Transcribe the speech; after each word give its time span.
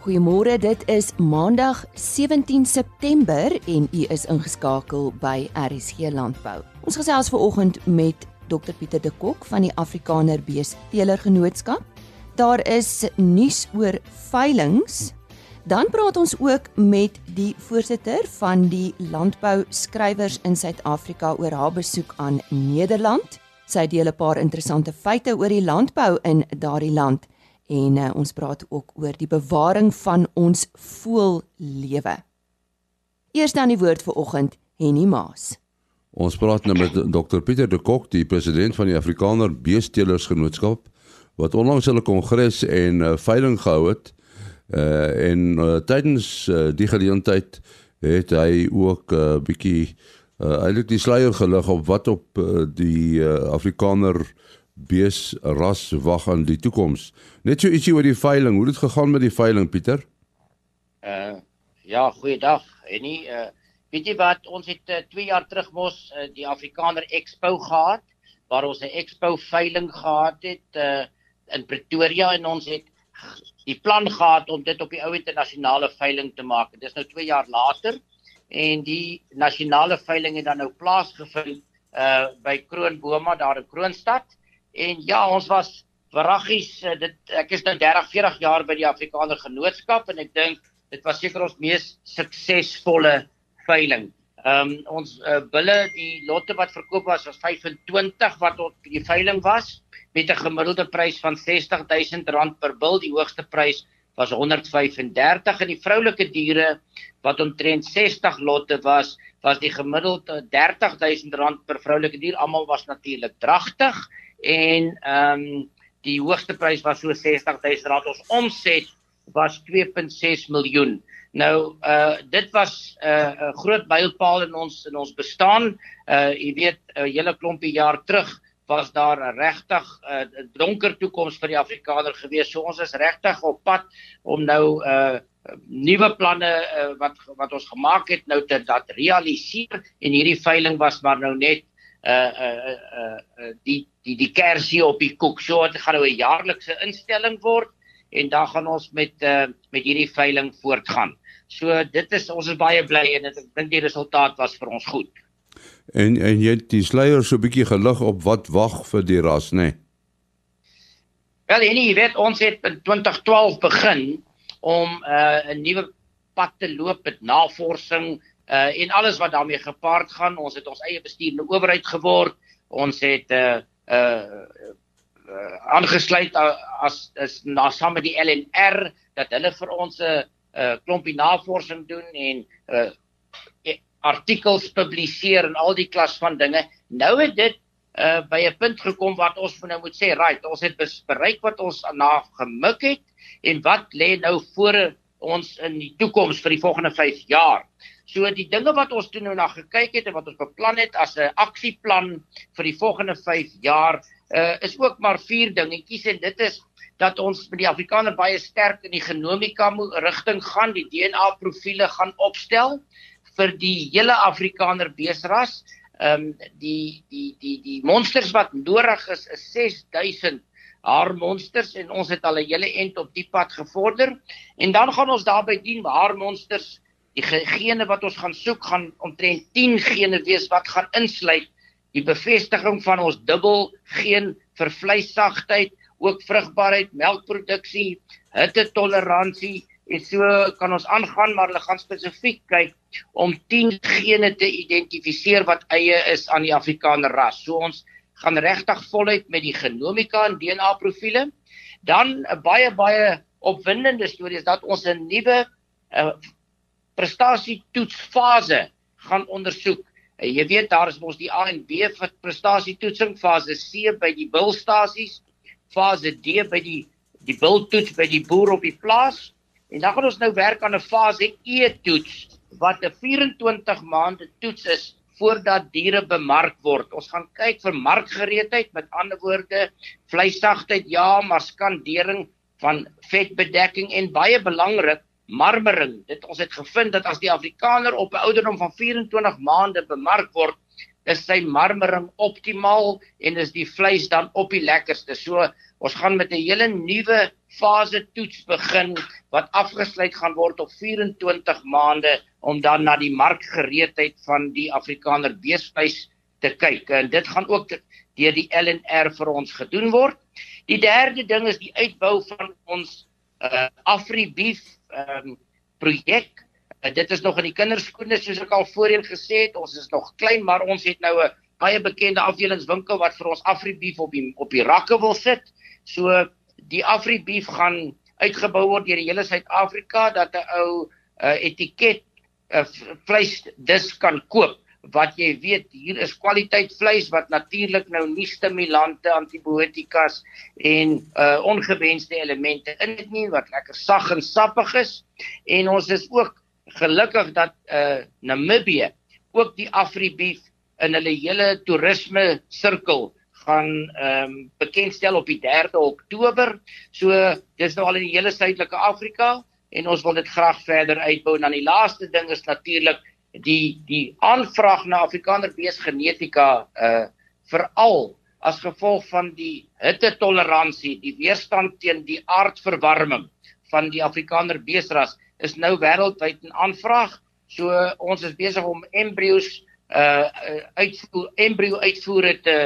Goeiemôre, 0.00 0.54
dit 0.56 0.84
is 0.88 1.10
Maandag 1.20 1.82
17 1.92 2.64
September 2.64 3.52
en 3.68 3.88
u 3.92 4.04
is 4.08 4.22
ingeskakel 4.32 5.10
by 5.20 5.50
RSG 5.52 6.08
Landbou. 6.14 6.62
Ons 6.88 6.96
gesels 6.96 7.28
vanoggend 7.28 7.76
met 7.84 8.24
Dr 8.48 8.72
Pieter 8.78 9.02
de 9.04 9.12
Kok 9.20 9.44
van 9.44 9.66
die 9.66 9.72
Afrikaner 9.76 10.40
Beesteler 10.40 11.20
Genootskap. 11.20 11.84
Daar 12.40 12.64
is 12.64 13.10
nuus 13.20 13.66
oor 13.76 13.98
veilinge. 14.30 15.12
Dan 15.68 15.92
praat 15.92 16.16
ons 16.16 16.32
ook 16.40 16.70
met 16.80 17.20
die 17.36 17.52
voorsitter 17.58 18.24
van 18.38 18.70
die 18.72 18.94
landbou 19.12 19.66
skrywers 19.68 20.38
in 20.48 20.56
Suid-Afrika 20.56 21.34
oor 21.36 21.52
haar 21.52 21.76
besoek 21.76 22.14
aan 22.16 22.40
Nederland. 22.48 23.36
Sy 23.68 23.84
deel 23.86 24.08
'n 24.08 24.16
paar 24.16 24.40
interessante 24.40 24.92
feite 24.92 25.36
oor 25.36 25.52
die 25.52 25.64
landbou 25.64 26.16
in 26.22 26.44
daardie 26.56 26.92
land 26.92 27.28
en 27.70 27.96
uh, 28.02 28.10
ons 28.18 28.32
praat 28.34 28.64
ook 28.68 28.92
oor 28.98 29.14
die 29.18 29.30
bewaring 29.30 29.92
van 30.02 30.26
ons 30.34 30.66
voellewe. 30.74 32.16
Eers 33.36 33.54
dan 33.54 33.70
die 33.70 33.78
woord 33.78 34.02
vir 34.02 34.18
oggend 34.18 34.56
Henny 34.82 35.06
Maas. 35.06 35.54
Ons 36.10 36.34
praat 36.40 36.66
nou 36.66 36.74
met 36.74 36.96
Dr 37.14 37.42
Pieter 37.46 37.68
de 37.70 37.78
Kok, 37.78 38.08
die 38.10 38.26
president 38.26 38.74
van 38.74 38.90
die 38.90 38.96
Afrikaner 38.98 39.52
Beestelers 39.54 40.26
Genootskap 40.26 40.88
wat 41.40 41.54
onlangs 41.54 41.86
hulle 41.88 42.02
kongres 42.04 42.64
en 42.66 43.00
uh, 43.00 43.12
veiling 43.16 43.56
gehou 43.60 43.92
het. 43.92 44.10
Uh 44.70 45.30
en 45.30 45.40
uh, 45.58 45.76
tydens 45.82 46.46
uh, 46.46 46.68
die 46.74 46.86
geleentheid 46.86 47.60
het 48.06 48.30
hy 48.30 48.68
ook 48.70 49.12
'n 49.12 49.16
uh, 49.16 49.38
bietjie 49.42 49.96
uh, 50.38 50.64
eintlik 50.66 50.88
die 50.88 50.98
sluier 50.98 51.32
gelig 51.34 51.68
op 51.68 51.86
wat 51.86 52.08
op 52.08 52.38
uh, 52.38 52.66
die 52.66 53.18
uh, 53.18 53.50
Afrikaner 53.50 54.22
bees 54.88 55.34
ras 55.42 55.90
wag 55.90 56.28
aan 56.28 56.44
die 56.48 56.58
toekoms. 56.58 57.10
Net 57.44 57.60
so 57.60 57.68
ietsie 57.68 57.94
oor 57.94 58.06
die 58.06 58.16
veiling. 58.16 58.56
Hoe 58.56 58.66
het 58.66 58.74
dit 58.74 58.84
gegaan 58.84 59.10
met 59.10 59.24
die 59.24 59.34
veiling 59.34 59.70
Pieter? 59.70 60.04
Uh 61.04 61.38
ja, 61.84 62.10
goeiedag. 62.10 62.64
En 62.86 63.02
nie 63.02 63.26
uh 63.28 63.48
weet 63.90 64.06
jy 64.06 64.14
wat 64.14 64.46
ons 64.46 64.68
het 64.70 64.86
2 64.86 65.24
uh, 65.24 65.26
jaar 65.32 65.46
terug 65.50 65.72
mos 65.74 66.12
uh, 66.14 66.28
die 66.34 66.46
Afrikaner 66.46 67.02
Expo 67.10 67.56
gehad 67.58 68.04
waar 68.48 68.64
ons 68.64 68.82
'n 68.82 68.92
Expo 69.02 69.36
veiling 69.36 69.90
gehad 69.92 70.38
het 70.42 70.78
uh 70.78 71.04
in 71.50 71.66
Pretoria 71.66 72.32
en 72.34 72.46
ons 72.46 72.66
het 72.66 72.86
die 73.66 73.78
plan 73.82 74.10
gehad 74.10 74.50
om 74.50 74.62
dit 74.62 74.80
op 74.80 74.90
die 74.90 75.02
ou 75.02 75.14
internasionale 75.14 75.90
veiling 75.98 76.30
te 76.36 76.42
maak. 76.42 76.70
Dit 76.72 76.82
is 76.82 76.94
nou 76.94 77.04
2 77.04 77.24
jaar 77.24 77.48
later 77.48 77.98
en 78.48 78.82
die 78.82 79.22
nasionale 79.30 79.98
veiling 79.98 80.36
het 80.36 80.44
dan 80.44 80.58
nou 80.58 80.70
plaasgevind 80.70 81.62
uh 81.94 82.26
by 82.42 82.58
Kroonboma 82.70 83.36
daar 83.36 83.56
in 83.56 83.66
Kroonstad. 83.66 84.26
En 84.72 85.02
ja, 85.06 85.28
ons 85.28 85.46
was 85.50 85.84
verraggies. 86.14 86.82
Eh, 86.84 86.96
dit 86.98 87.36
ek 87.38 87.52
is 87.56 87.64
nou 87.66 87.76
30, 87.78 88.08
40 88.12 88.40
jaar 88.42 88.64
by 88.66 88.76
die 88.78 88.88
Afrikaner 88.88 89.38
Genootskap 89.40 90.08
en 90.10 90.22
ek 90.22 90.32
dink 90.34 90.58
dit 90.90 91.04
was 91.06 91.20
seker 91.22 91.44
ons 91.46 91.58
mees 91.62 91.92
suksesvolle 92.04 93.20
veiling. 93.68 94.10
Ehm 94.40 94.70
um, 94.72 94.76
ons 94.96 95.18
uh, 95.28 95.42
bulle 95.52 95.74
die 95.92 96.24
lotte 96.24 96.54
wat 96.56 96.72
verkoop 96.72 97.04
was 97.10 97.26
was 97.28 97.36
25 97.42 98.38
wat 98.40 98.60
op 98.64 98.88
die 98.88 99.02
veiling 99.04 99.42
was 99.44 99.82
met 100.16 100.30
'n 100.30 100.42
gemiddelde 100.42 100.86
prys 100.88 101.20
van 101.20 101.36
R60000 101.36 102.58
per 102.58 102.74
bil. 102.80 102.98
Die 102.98 103.12
hoogste 103.12 103.44
prys 103.44 103.84
was 104.16 104.32
135 104.32 105.60
en 105.60 105.68
die 105.68 105.80
vroulike 105.80 106.30
diere 106.32 106.80
wat 107.22 107.40
omtrent 107.40 107.84
60 107.84 108.40
lotte 108.40 108.80
was, 108.82 109.16
was 109.42 109.60
die 109.60 109.70
gemiddelde 109.72 110.42
R30000 110.50 111.64
per 111.66 111.78
vroulike 111.78 112.18
dier. 112.18 112.36
Almal 112.36 112.66
was 112.66 112.86
natuurlik 112.86 113.38
dragtig 113.38 113.96
en 114.42 114.96
ehm 115.00 115.44
um, 115.44 115.68
die 116.06 116.20
hoogste 116.20 116.56
prys 116.56 116.82
was 116.82 117.00
so 117.02 117.12
R60000. 117.12 118.08
Ons 118.08 118.22
omset 118.28 118.88
was 119.36 119.60
2.6 119.68 120.48
miljoen. 120.48 121.00
Nou 121.32 121.76
uh 121.86 122.16
dit 122.30 122.50
was 122.50 122.96
'n 122.98 123.06
uh, 123.06 123.50
'n 123.50 123.58
groot 123.62 123.86
mylpaal 123.86 124.42
in 124.42 124.54
ons 124.54 124.86
in 124.86 124.96
ons 124.96 125.14
bestaan. 125.14 125.78
Uh 126.08 126.32
jy 126.34 126.54
weet 126.54 126.80
'n 126.96 127.06
uh, 127.06 127.12
hele 127.12 127.36
klompie 127.36 127.72
jaar 127.72 128.02
terug 128.04 128.40
was 128.66 128.92
daar 128.92 129.18
'n 129.18 129.38
regtig 129.38 129.86
'n 130.02 130.30
uh, 130.38 130.46
donker 130.54 130.96
toekoms 130.98 131.38
vir 131.38 131.48
die 131.48 131.58
Afrikaner 131.58 132.14
gewees. 132.14 132.50
So 132.50 132.60
ons 132.60 132.80
is 132.80 132.94
regtig 132.94 133.42
op 133.42 133.62
pad 133.64 133.84
om 134.22 134.44
nou 134.44 134.82
uh 134.84 135.20
nuwe 135.66 136.16
planne 136.16 136.52
uh, 136.78 136.98
wat 136.98 137.16
wat 137.36 137.52
ons 137.52 137.68
gemaak 137.68 138.08
het 138.08 138.26
nou 138.26 138.44
te 138.46 138.58
dat 138.64 138.90
realiseer. 138.90 139.82
En 140.00 140.10
hierdie 140.10 140.40
veiling 140.40 140.78
was 140.78 141.00
maar 141.02 141.18
nou 141.18 141.36
net 141.36 141.64
uh 142.02 142.32
uh 142.46 142.58
uh, 142.70 143.18
uh 143.38 143.54
die 143.64 143.86
die 144.04 144.16
die 144.16 144.32
kersie 144.32 144.84
op 144.84 145.00
die 145.00 145.16
koek. 145.16 145.40
So 145.40 145.66
dit 145.68 145.80
gaan 145.80 145.94
nou 145.94 146.06
'n 146.08 146.16
jaarlikse 146.16 146.76
instelling 146.86 147.40
word 147.42 147.68
en 148.10 148.28
dan 148.28 148.46
gaan 148.46 148.66
ons 148.66 148.90
met 148.92 149.12
uh 149.22 149.46
met 149.70 149.82
hierdie 149.82 150.10
veiling 150.10 150.54
voortgaan. 150.62 151.16
So 151.48 151.84
dit 151.84 152.12
is 152.12 152.30
ons 152.30 152.48
is 152.48 152.56
baie 152.56 152.84
bly 152.86 153.06
en 153.16 153.24
ek 153.24 153.36
dink 153.54 153.70
die 153.70 153.80
resultaat 153.80 154.38
was 154.38 154.56
vir 154.56 154.68
ons 154.68 154.86
goed. 154.86 155.10
En 155.94 156.16
en 156.16 156.40
jy 156.40 156.56
het 156.56 156.68
die 156.70 156.82
sluier 156.82 157.22
so 157.22 157.36
'n 157.36 157.40
bietjie 157.46 157.66
gelig 157.66 158.00
op 158.00 158.22
wat 158.22 158.48
wag 158.48 158.86
vir 158.86 159.02
die 159.02 159.20
ras, 159.20 159.52
nê? 159.52 159.56
Nee? 159.56 159.74
Wel, 161.50 161.64
en 161.66 161.76
jy 161.76 161.94
weet 161.94 162.16
ons 162.16 162.38
het 162.38 162.60
in 162.62 162.76
2012 162.86 163.58
begin 163.58 164.02
om 164.60 165.02
uh 165.02 165.50
'n 165.50 165.62
nuwe 165.62 165.88
pad 166.34 166.52
te 166.58 166.68
loop 166.74 167.04
met 167.04 167.20
navorsing 167.20 168.22
uh 168.46 168.70
en 168.82 168.90
alles 168.90 169.18
wat 169.18 169.32
daarmee 169.32 169.58
gepaard 169.58 170.12
gaan. 170.12 170.38
Ons 170.38 170.54
het 170.54 170.66
ons 170.66 170.80
eie 170.86 171.02
bestuurende 171.02 171.48
owerheid 171.48 171.86
geword. 171.86 172.36
Ons 172.68 173.00
het 173.00 173.30
uh 173.30 173.58
uh 173.90 174.46
aangesluit 175.70 176.34
uh, 176.34 176.56
as 176.82 177.12
is 177.22 177.42
na 177.44 177.68
saam 177.70 177.94
met 177.94 178.02
die 178.02 178.16
LNR 178.18 178.90
dat 179.14 179.30
hulle 179.30 179.52
vir 179.54 179.70
ons 179.70 180.00
'n 180.00 180.04
uh, 180.04 180.22
uh, 180.58 180.76
klompie 180.86 181.14
navorsing 181.14 181.86
doen 181.88 182.06
en 182.14 182.46
uh 182.68 182.90
artikels 184.00 184.70
publiseer 184.72 185.44
en 185.44 185.56
al 185.60 185.74
die 185.76 185.88
klas 185.92 186.14
van 186.18 186.38
dinge. 186.40 186.62
Nou 186.88 187.20
het 187.20 187.36
dit 187.36 187.58
uh 187.98 188.22
by 188.30 188.40
'n 188.48 188.56
punt 188.58 188.80
gekom 188.80 189.16
wat 189.16 189.36
ons 189.38 189.60
nou 189.60 189.80
moet 189.80 189.94
sê, 189.94 190.14
right, 190.16 190.44
ons 190.44 190.60
het 190.60 190.76
bereik 191.06 191.40
wat 191.42 191.60
ons 191.60 191.82
na 191.92 192.22
gemik 192.38 192.80
het 192.80 193.02
en 193.42 193.60
wat 193.62 193.92
lê 193.92 194.16
nou 194.20 194.40
voor 194.54 194.94
ons 195.18 195.58
in 195.58 195.78
die 195.78 195.94
toekoms 195.98 196.40
vir 196.40 196.50
die 196.50 196.60
volgende 196.60 196.90
5 196.90 197.26
jaar. 197.28 197.66
So 198.10 198.26
die 198.34 198.48
dinge 198.50 198.72
wat 198.74 198.92
ons 198.96 199.10
toe 199.12 199.22
nou 199.22 199.36
na 199.38 199.46
gekyk 199.52 199.94
het 199.94 200.08
en 200.10 200.16
wat 200.16 200.30
ons 200.30 200.38
beplan 200.40 200.80
het 200.82 200.96
as 200.98 201.16
'n 201.16 201.30
aksieplan 201.36 202.08
vir 202.56 202.64
die 202.64 202.76
volgende 202.80 203.14
5 203.14 203.52
jaar, 203.62 204.00
uh, 204.34 204.56
is 204.62 204.78
ook 204.78 204.98
maar 204.98 205.18
vier 205.18 205.54
dingetjies 205.54 206.06
en 206.06 206.18
dit 206.18 206.40
is 206.40 206.60
dat 206.98 207.18
ons 207.18 207.48
met 207.50 207.58
die 207.62 207.68
Afrikaner 207.68 208.16
baie 208.16 208.38
sterk 208.38 208.84
in 208.84 208.90
die 208.90 209.00
genomika 209.04 209.70
rigting 210.02 210.42
gaan, 210.44 210.72
die 210.72 210.88
DNA 210.90 211.36
profile 211.40 211.88
gaan 211.88 212.12
opstel 212.16 212.80
vir 213.36 213.56
die 213.58 213.90
hele 213.92 214.14
Afrikaner 214.14 214.90
beesras. 214.90 215.62
Ehm 216.00 216.30
um, 216.30 216.36
die 216.58 217.04
die 217.10 217.36
die 217.40 217.60
die 217.62 217.80
monsters 217.84 218.32
wat 218.32 218.52
nodig 218.52 219.08
is 219.08 219.26
is 219.28 219.52
6000 219.52 220.42
haar 220.82 221.12
monsters 221.14 221.74
en 221.76 221.90
ons 221.90 222.08
het 222.08 222.24
al 222.24 222.38
'n 222.40 222.48
hele 222.48 222.72
end 222.72 222.96
op 222.98 223.12
die 223.14 223.28
pad 223.30 223.52
gevorder 223.52 224.16
en 224.56 224.72
dan 224.72 224.92
gaan 224.92 225.10
ons 225.10 225.24
daarby 225.24 225.60
dien 225.62 225.84
haar 225.84 226.16
monsters 226.16 226.80
Die 227.18 227.24
gene 227.24 227.86
wat 227.90 228.04
ons 228.06 228.16
gaan 228.16 228.34
soek 228.34 228.62
gaan 228.64 228.92
omtrent 228.98 229.46
10 229.58 229.78
gene 229.82 230.20
wees 230.26 230.46
wat 230.52 230.68
gaan 230.68 230.86
insluit 230.98 231.48
die 231.96 232.04
bevestiging 232.06 232.78
van 232.84 233.02
ons 233.02 233.18
dubbel 233.26 233.72
geen 233.98 234.34
vir 234.58 234.70
vleissagtheid, 234.70 235.72
ook 235.98 236.22
vrugbaarheid, 236.22 236.92
melkproduksie, 236.96 237.98
hittetoleransie 238.36 239.66
en 239.90 240.04
so 240.06 240.22
kan 240.60 240.72
ons 240.76 240.86
aangaan 240.86 241.34
maar 241.34 241.50
hulle 241.50 241.62
gaan 241.64 241.80
spesifiek 241.82 242.40
kyk 242.52 243.00
om 243.18 243.34
10 243.52 243.80
gene 243.98 244.30
te 244.38 244.46
identifiseer 244.46 245.44
wat 245.48 245.66
eie 245.74 245.98
is 246.12 246.28
aan 246.30 246.46
die 246.46 246.54
Afrikaner 246.54 247.10
ras. 247.10 247.42
So 247.44 247.58
ons 247.58 247.82
gaan 248.22 248.38
regtig 248.38 248.82
voluit 248.90 249.26
met 249.28 249.42
die 249.42 249.54
genomika 249.56 250.26
en 250.28 250.38
DNA 250.38 250.74
profile. 250.82 251.30
Dan 251.82 252.22
'n 252.22 252.42
baie 252.42 252.70
baie 252.70 253.22
opwindende 253.40 254.06
storie 254.08 254.38
is 254.38 254.44
dat 254.44 254.62
ons 254.62 254.86
'n 254.86 255.06
nuwe 255.08 255.46
uh, 255.96 256.12
prestasietoetsfase 257.00 258.68
gaan 259.08 259.26
ondersoek. 259.32 259.82
Jy 260.20 260.44
weet 260.50 260.68
daar 260.72 260.90
is 260.92 261.00
mos 261.00 261.16
die 261.16 261.30
A 261.32 261.46
en 261.48 261.62
B 261.64 261.88
vir 261.96 262.12
prestasietoetsing 262.24 263.16
fase 263.20 263.56
C 263.56 263.94
by 264.00 264.12
die 264.16 264.28
bilstasies, 264.32 265.20
fase 265.72 266.12
D 266.12 266.44
by 266.50 266.60
die 266.64 266.82
die 267.28 267.36
biltoets 267.36 267.92
by 267.96 268.06
die 268.08 268.22
boer 268.24 268.54
op 268.54 268.62
die 268.64 268.76
plaas 268.80 269.30
en 269.70 269.82
dan 269.84 269.92
gaan 269.92 270.06
ons 270.08 270.18
nou 270.22 270.30
werk 270.36 270.62
aan 270.64 270.74
'n 270.74 270.80
fase 270.80 271.32
E 271.44 271.68
toets 271.84 272.38
wat 272.58 272.84
'n 272.84 272.92
24 273.00 273.82
maande 273.82 274.28
toets 274.40 274.66
is 274.66 274.84
voordat 275.20 275.68
diere 275.72 276.00
bemark 276.06 276.56
word. 276.64 276.92
Ons 276.92 277.10
gaan 277.12 277.28
kyk 277.36 277.60
vir 277.60 277.74
markgereedheid, 277.76 278.72
met 278.72 278.88
ander 278.90 279.18
woorde, 279.20 279.68
vleissagtheid 280.08 280.88
ja, 280.88 281.20
maar 281.20 281.40
skandering 281.40 282.28
van 282.60 282.86
vetbedekking 283.12 283.92
en 283.92 284.12
baie 284.12 284.40
belangrik 284.42 285.02
marmering. 285.30 286.00
Dit 286.06 286.24
ons 286.26 286.38
het 286.38 286.52
gevind 286.52 286.92
dat 286.92 287.06
as 287.06 287.20
die 287.22 287.32
Afrikaner 287.32 287.94
op 287.94 288.14
'n 288.14 288.24
ouderdom 288.26 288.58
van 288.58 288.72
24 288.72 289.38
maande 289.38 289.86
bemark 289.86 290.32
word, 290.32 290.56
is 291.06 291.24
sy 291.24 291.40
marmering 291.40 292.10
optimaal 292.20 293.00
en 293.20 293.36
is 293.40 293.52
die 293.52 293.66
vleis 293.66 294.08
dan 294.08 294.30
op 294.34 294.50
die 294.50 294.62
lekkerste. 294.62 295.14
So 295.14 295.48
ons 295.80 295.94
gaan 295.94 296.16
met 296.16 296.30
'n 296.30 296.42
hele 296.42 296.68
nuwe 296.68 297.30
fase 297.48 298.06
toets 298.14 298.44
begin 298.44 298.96
wat 299.30 299.48
afgesluit 299.52 300.14
gaan 300.14 300.34
word 300.34 300.60
op 300.60 300.70
24 300.70 301.64
maande 301.64 302.20
om 302.40 302.60
dan 302.60 302.84
na 302.84 302.96
die 302.96 303.14
markgereedheid 303.14 304.16
van 304.26 304.52
die 304.52 304.72
Afrikaner 304.72 305.34
beesvleis 305.40 306.08
te 306.40 306.50
kyk. 306.56 306.90
En 306.90 307.10
dit 307.10 307.26
gaan 307.28 307.48
ook 307.48 307.68
deur 308.16 308.32
die 308.32 308.48
LNR 308.52 309.10
vir 309.16 309.28
ons 309.28 309.52
gedoen 309.52 309.90
word. 309.90 310.18
Die 310.66 310.78
derde 310.78 311.24
ding 311.26 311.48
is 311.48 311.58
die 311.58 311.72
uitbou 311.74 312.22
van 312.28 312.54
ons 312.66 313.06
uh, 313.42 313.68
AfriBeef 313.84 314.60
um, 314.94 315.36
projek. 315.78 316.44
Uh, 316.80 316.92
dit 316.94 317.10
is 317.10 317.20
nog 317.20 317.38
in 317.38 317.50
die 317.50 317.56
kinderskoene 317.56 318.18
soos 318.20 318.40
ek 318.40 318.52
al 318.56 318.66
voorheen 318.72 319.04
gesê 319.04 319.46
het. 319.46 319.56
Ons 319.56 319.76
is 319.78 319.88
nog 319.92 320.12
klein, 320.16 320.44
maar 320.44 320.64
ons 320.66 320.84
het 320.84 321.00
nou 321.00 321.14
'n 321.24 321.32
baie 321.60 321.80
bekende 321.80 322.20
afdelingswinkel 322.20 322.98
wat 322.98 323.16
vir 323.16 323.26
ons 323.26 323.42
AfriBeef 323.44 323.98
op 323.98 324.10
die 324.12 324.32
op 324.36 324.50
die 324.50 324.64
rakke 324.64 324.98
wil 325.00 325.14
sit. 325.14 325.42
So 325.84 326.08
die 326.68 326.84
AfriBeef 326.84 327.46
gaan 327.46 327.96
uitgebou 328.20 328.66
word 328.68 328.86
deur 328.86 328.96
die 328.96 329.08
hele 329.08 329.24
Suid-Afrika 329.24 330.10
dat 330.10 330.34
'n 330.34 330.46
ou 330.60 330.88
uh, 331.22 331.36
etiket 331.44 332.02
uh, 332.50 332.64
vleis 333.06 333.42
dis 333.56 333.96
kan 333.98 334.22
koop 334.28 334.58
wat 334.94 335.16
jy 335.20 335.34
weet 335.42 335.66
hier 335.76 335.98
is 336.00 336.16
kwaliteit 336.18 336.72
vleis 336.78 337.10
wat 337.12 337.28
natuurlik 337.28 337.88
nou 337.92 338.06
nie 338.08 338.26
stimulante 338.26 339.12
antibiotikas 339.12 340.22
en 340.56 340.96
uh 341.14 341.38
ongewenste 341.44 342.16
elemente 342.16 342.76
in 342.80 342.96
dit 342.96 343.10
nie 343.12 343.28
wat 343.30 343.50
lekker 343.52 343.76
sag 343.76 344.10
en 344.14 344.22
sappig 344.24 344.74
is 344.80 344.94
en 345.46 345.68
ons 345.68 345.90
is 345.92 346.08
ook 346.10 346.34
gelukkig 346.80 347.32
dat 347.36 347.54
uh 347.68 348.00
Namibië 348.20 348.90
ook 349.32 349.56
die 349.56 349.68
Afribeef 349.70 350.40
in 350.80 350.96
hulle 350.96 351.12
hele 351.12 351.48
toerisme 351.68 352.40
sirkel 352.48 353.10
gaan 353.44 353.70
ehm 353.96 354.32
um, 354.32 354.50
bekendstel 354.60 355.16
op 355.16 355.26
die 355.26 355.40
3de 355.40 355.80
Oktober. 355.80 356.58
So 356.92 357.12
dis 357.56 357.76
nou 357.76 357.86
al 357.88 358.00
in 358.00 358.08
die 358.08 358.16
hele 358.16 358.32
suidelike 358.34 358.76
Afrika 358.76 359.30
en 359.70 359.88
ons 359.88 360.02
wil 360.04 360.18
dit 360.18 360.28
graag 360.28 360.60
verder 360.66 360.98
uitbou. 360.98 361.36
En 361.36 361.46
dan 361.46 361.56
die 361.56 361.64
laaste 361.64 362.10
ding 362.12 362.28
is 362.30 362.44
natuurlik 362.44 363.00
die 363.32 363.82
die 363.86 364.16
aanvraag 364.18 364.86
na 364.86 365.04
Afrikaner 365.06 365.52
beesgenetika 365.56 366.66
uh 366.74 367.08
veral 367.50 368.14
as 368.46 368.60
gevolg 368.62 369.02
van 369.10 369.32
die 369.34 369.66
hittetoleransie, 369.82 371.00
die 371.02 371.16
weerstand 371.18 371.80
teen 371.82 372.04
die 372.06 372.20
aardverwarming 372.30 373.26
van 373.72 373.90
die 373.90 374.02
Afrikaner 374.04 374.60
beesras 374.62 375.16
is 375.42 375.56
nou 375.56 375.74
wêreldwyd 375.80 376.44
in 376.44 376.54
aanvraag. 376.54 377.18
So 377.50 377.74
ons 377.98 378.22
is 378.22 378.36
besig 378.38 378.64
om 378.64 378.84
embryos 378.92 379.48
uh 379.90 380.30
uitvoer 380.78 381.32
embrio 381.36 381.80
uitvoere 381.82 382.36
te 382.44 382.56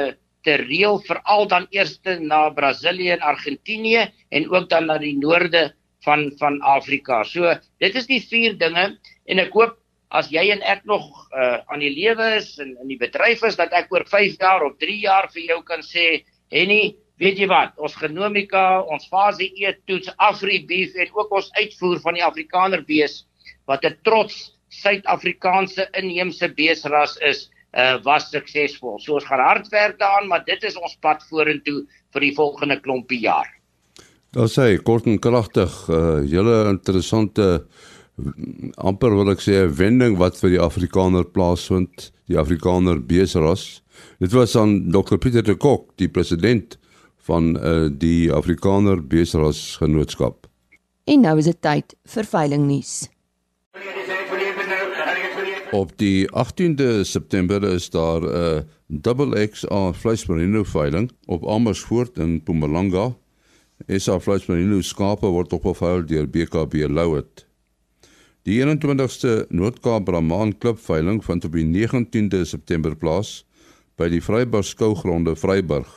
te 0.45 0.59
reël 0.61 0.99
veral 1.07 1.47
dan 1.49 1.65
eers 1.73 1.97
na 2.21 2.49
Brasilië 2.53 3.15
en 3.15 3.25
Argentinië 3.25 4.05
en 4.29 4.49
ook 4.49 4.69
dan 4.69 4.85
na 4.85 4.97
die 5.01 5.17
noorde 5.17 5.73
van 6.05 6.31
van 6.37 6.61
Afrika. 6.61 7.23
So 7.23 7.55
dit 7.81 7.95
is 7.95 8.05
die 8.05 8.21
vier 8.21 8.57
dinge 8.57 8.99
en 9.25 9.39
ek 9.41 9.53
hoop 9.57 9.79
as 10.15 10.29
jy 10.31 10.47
en 10.53 10.63
ek 10.63 10.85
nog 10.89 11.05
uh, 11.35 11.59
aan 11.71 11.83
die 11.83 11.91
lewe 11.93 12.35
is 12.39 12.55
en 12.63 12.75
in 12.83 12.91
die 12.91 12.99
bedryf 12.99 13.43
is 13.47 13.57
dat 13.59 13.73
ek 13.75 13.91
oor 13.93 14.05
5 14.07 14.37
jaar 14.39 14.65
of 14.65 14.77
3 14.81 14.97
jaar 15.03 15.29
vir 15.33 15.49
jou 15.51 15.59
kan 15.67 15.83
sê 15.85 16.23
Henny 16.53 16.95
weet 17.21 17.39
jy 17.39 17.47
wat 17.51 17.75
ons 17.81 17.95
genomika 17.99 18.83
ons 18.91 19.07
fase 19.11 19.47
E 19.47 19.73
toets 19.89 20.11
Afri 20.17 20.61
beef 20.67 20.95
en 20.99 21.11
ook 21.15 21.33
ons 21.39 21.51
uitvoer 21.59 22.01
van 22.03 22.19
die 22.19 22.25
Afrikaner 22.25 22.83
bees 22.87 23.23
wat 23.67 23.85
'n 23.85 23.97
trots 24.03 24.51
Suid-Afrikaanse 24.75 25.87
inheemse 25.95 26.49
beesras 26.57 27.15
is 27.21 27.49
uh, 27.77 27.95
was 28.03 28.29
suksesvol. 28.29 28.99
So 28.99 29.15
ons 29.15 29.27
gaan 29.27 29.39
hard 29.39 29.69
werk 29.71 29.99
daaraan, 29.99 30.27
maar 30.27 30.43
dit 30.43 30.63
is 30.63 30.75
ons 30.75 30.97
pad 30.99 31.23
vorentoe 31.29 31.85
vir 32.11 32.21
die 32.21 32.33
volgende 32.35 32.79
klompie 32.83 33.21
jaar. 33.23 33.47
Daar 34.35 34.51
sê 34.51 34.75
kort 34.83 35.07
en 35.07 35.19
kragtig, 35.19 35.71
uh, 35.87 36.19
hele 36.27 36.57
interessante 36.73 37.47
uh, 37.61 37.94
amper 38.75 39.11
wil 39.15 39.31
ek 39.33 39.41
sê 39.43 39.63
'n 39.63 39.75
wending 39.75 40.17
wat 40.17 40.37
vir 40.39 40.55
die 40.55 40.61
Afrikaner 40.61 41.25
plaasvind, 41.25 42.11
die 42.27 42.37
Afrikaner 42.39 42.99
beseras. 42.99 43.81
Dit 44.19 44.31
was 44.31 44.55
aan 44.55 44.91
Dr 44.91 45.17
Pieter 45.17 45.43
de 45.43 45.55
Kok, 45.55 45.95
die 45.97 46.07
president 46.07 46.77
van 47.27 47.57
uh, 47.57 47.89
die 47.89 48.31
Afrikaner 48.31 49.01
beseras 49.01 49.77
genootskap. 49.81 50.47
En 51.05 51.21
nou 51.21 51.37
is 51.37 51.45
dit 51.45 51.61
tyd 51.61 51.95
vir 52.05 52.23
veiling 52.23 52.65
nuus. 52.67 53.09
Op 55.71 55.91
die 55.97 56.25
18de 56.31 57.03
September 57.03 57.63
is 57.63 57.89
daar 57.89 58.21
'n 58.21 58.31
uh, 58.31 58.61
double 58.87 59.47
XA 59.47 59.93
vleismerino 59.93 60.63
veiling 60.63 61.11
op 61.25 61.47
Amersfoort 61.47 62.17
in 62.17 62.35
Mpumalanga. 62.39 63.15
SA 63.87 64.19
vleismerino 64.19 64.81
skape 64.81 65.27
word 65.27 65.53
opgevou 65.53 66.05
deur 66.05 66.29
BKB 66.29 66.87
Louet. 66.87 67.45
Die 68.45 68.59
21ste 68.61 69.47
Noord-Kaap 69.49 70.03
Brahman 70.05 70.51
Klub 70.61 70.77
veiling 70.77 71.17
vind 71.25 71.47
op 71.47 71.55
die 71.57 71.65
19de 71.65 72.43
September 72.45 72.93
plaas 72.93 73.39
by 73.97 74.05
die 74.13 74.19
Vryburg 74.21 74.67
skougronde 74.69 75.33
Vryburg. 75.33 75.89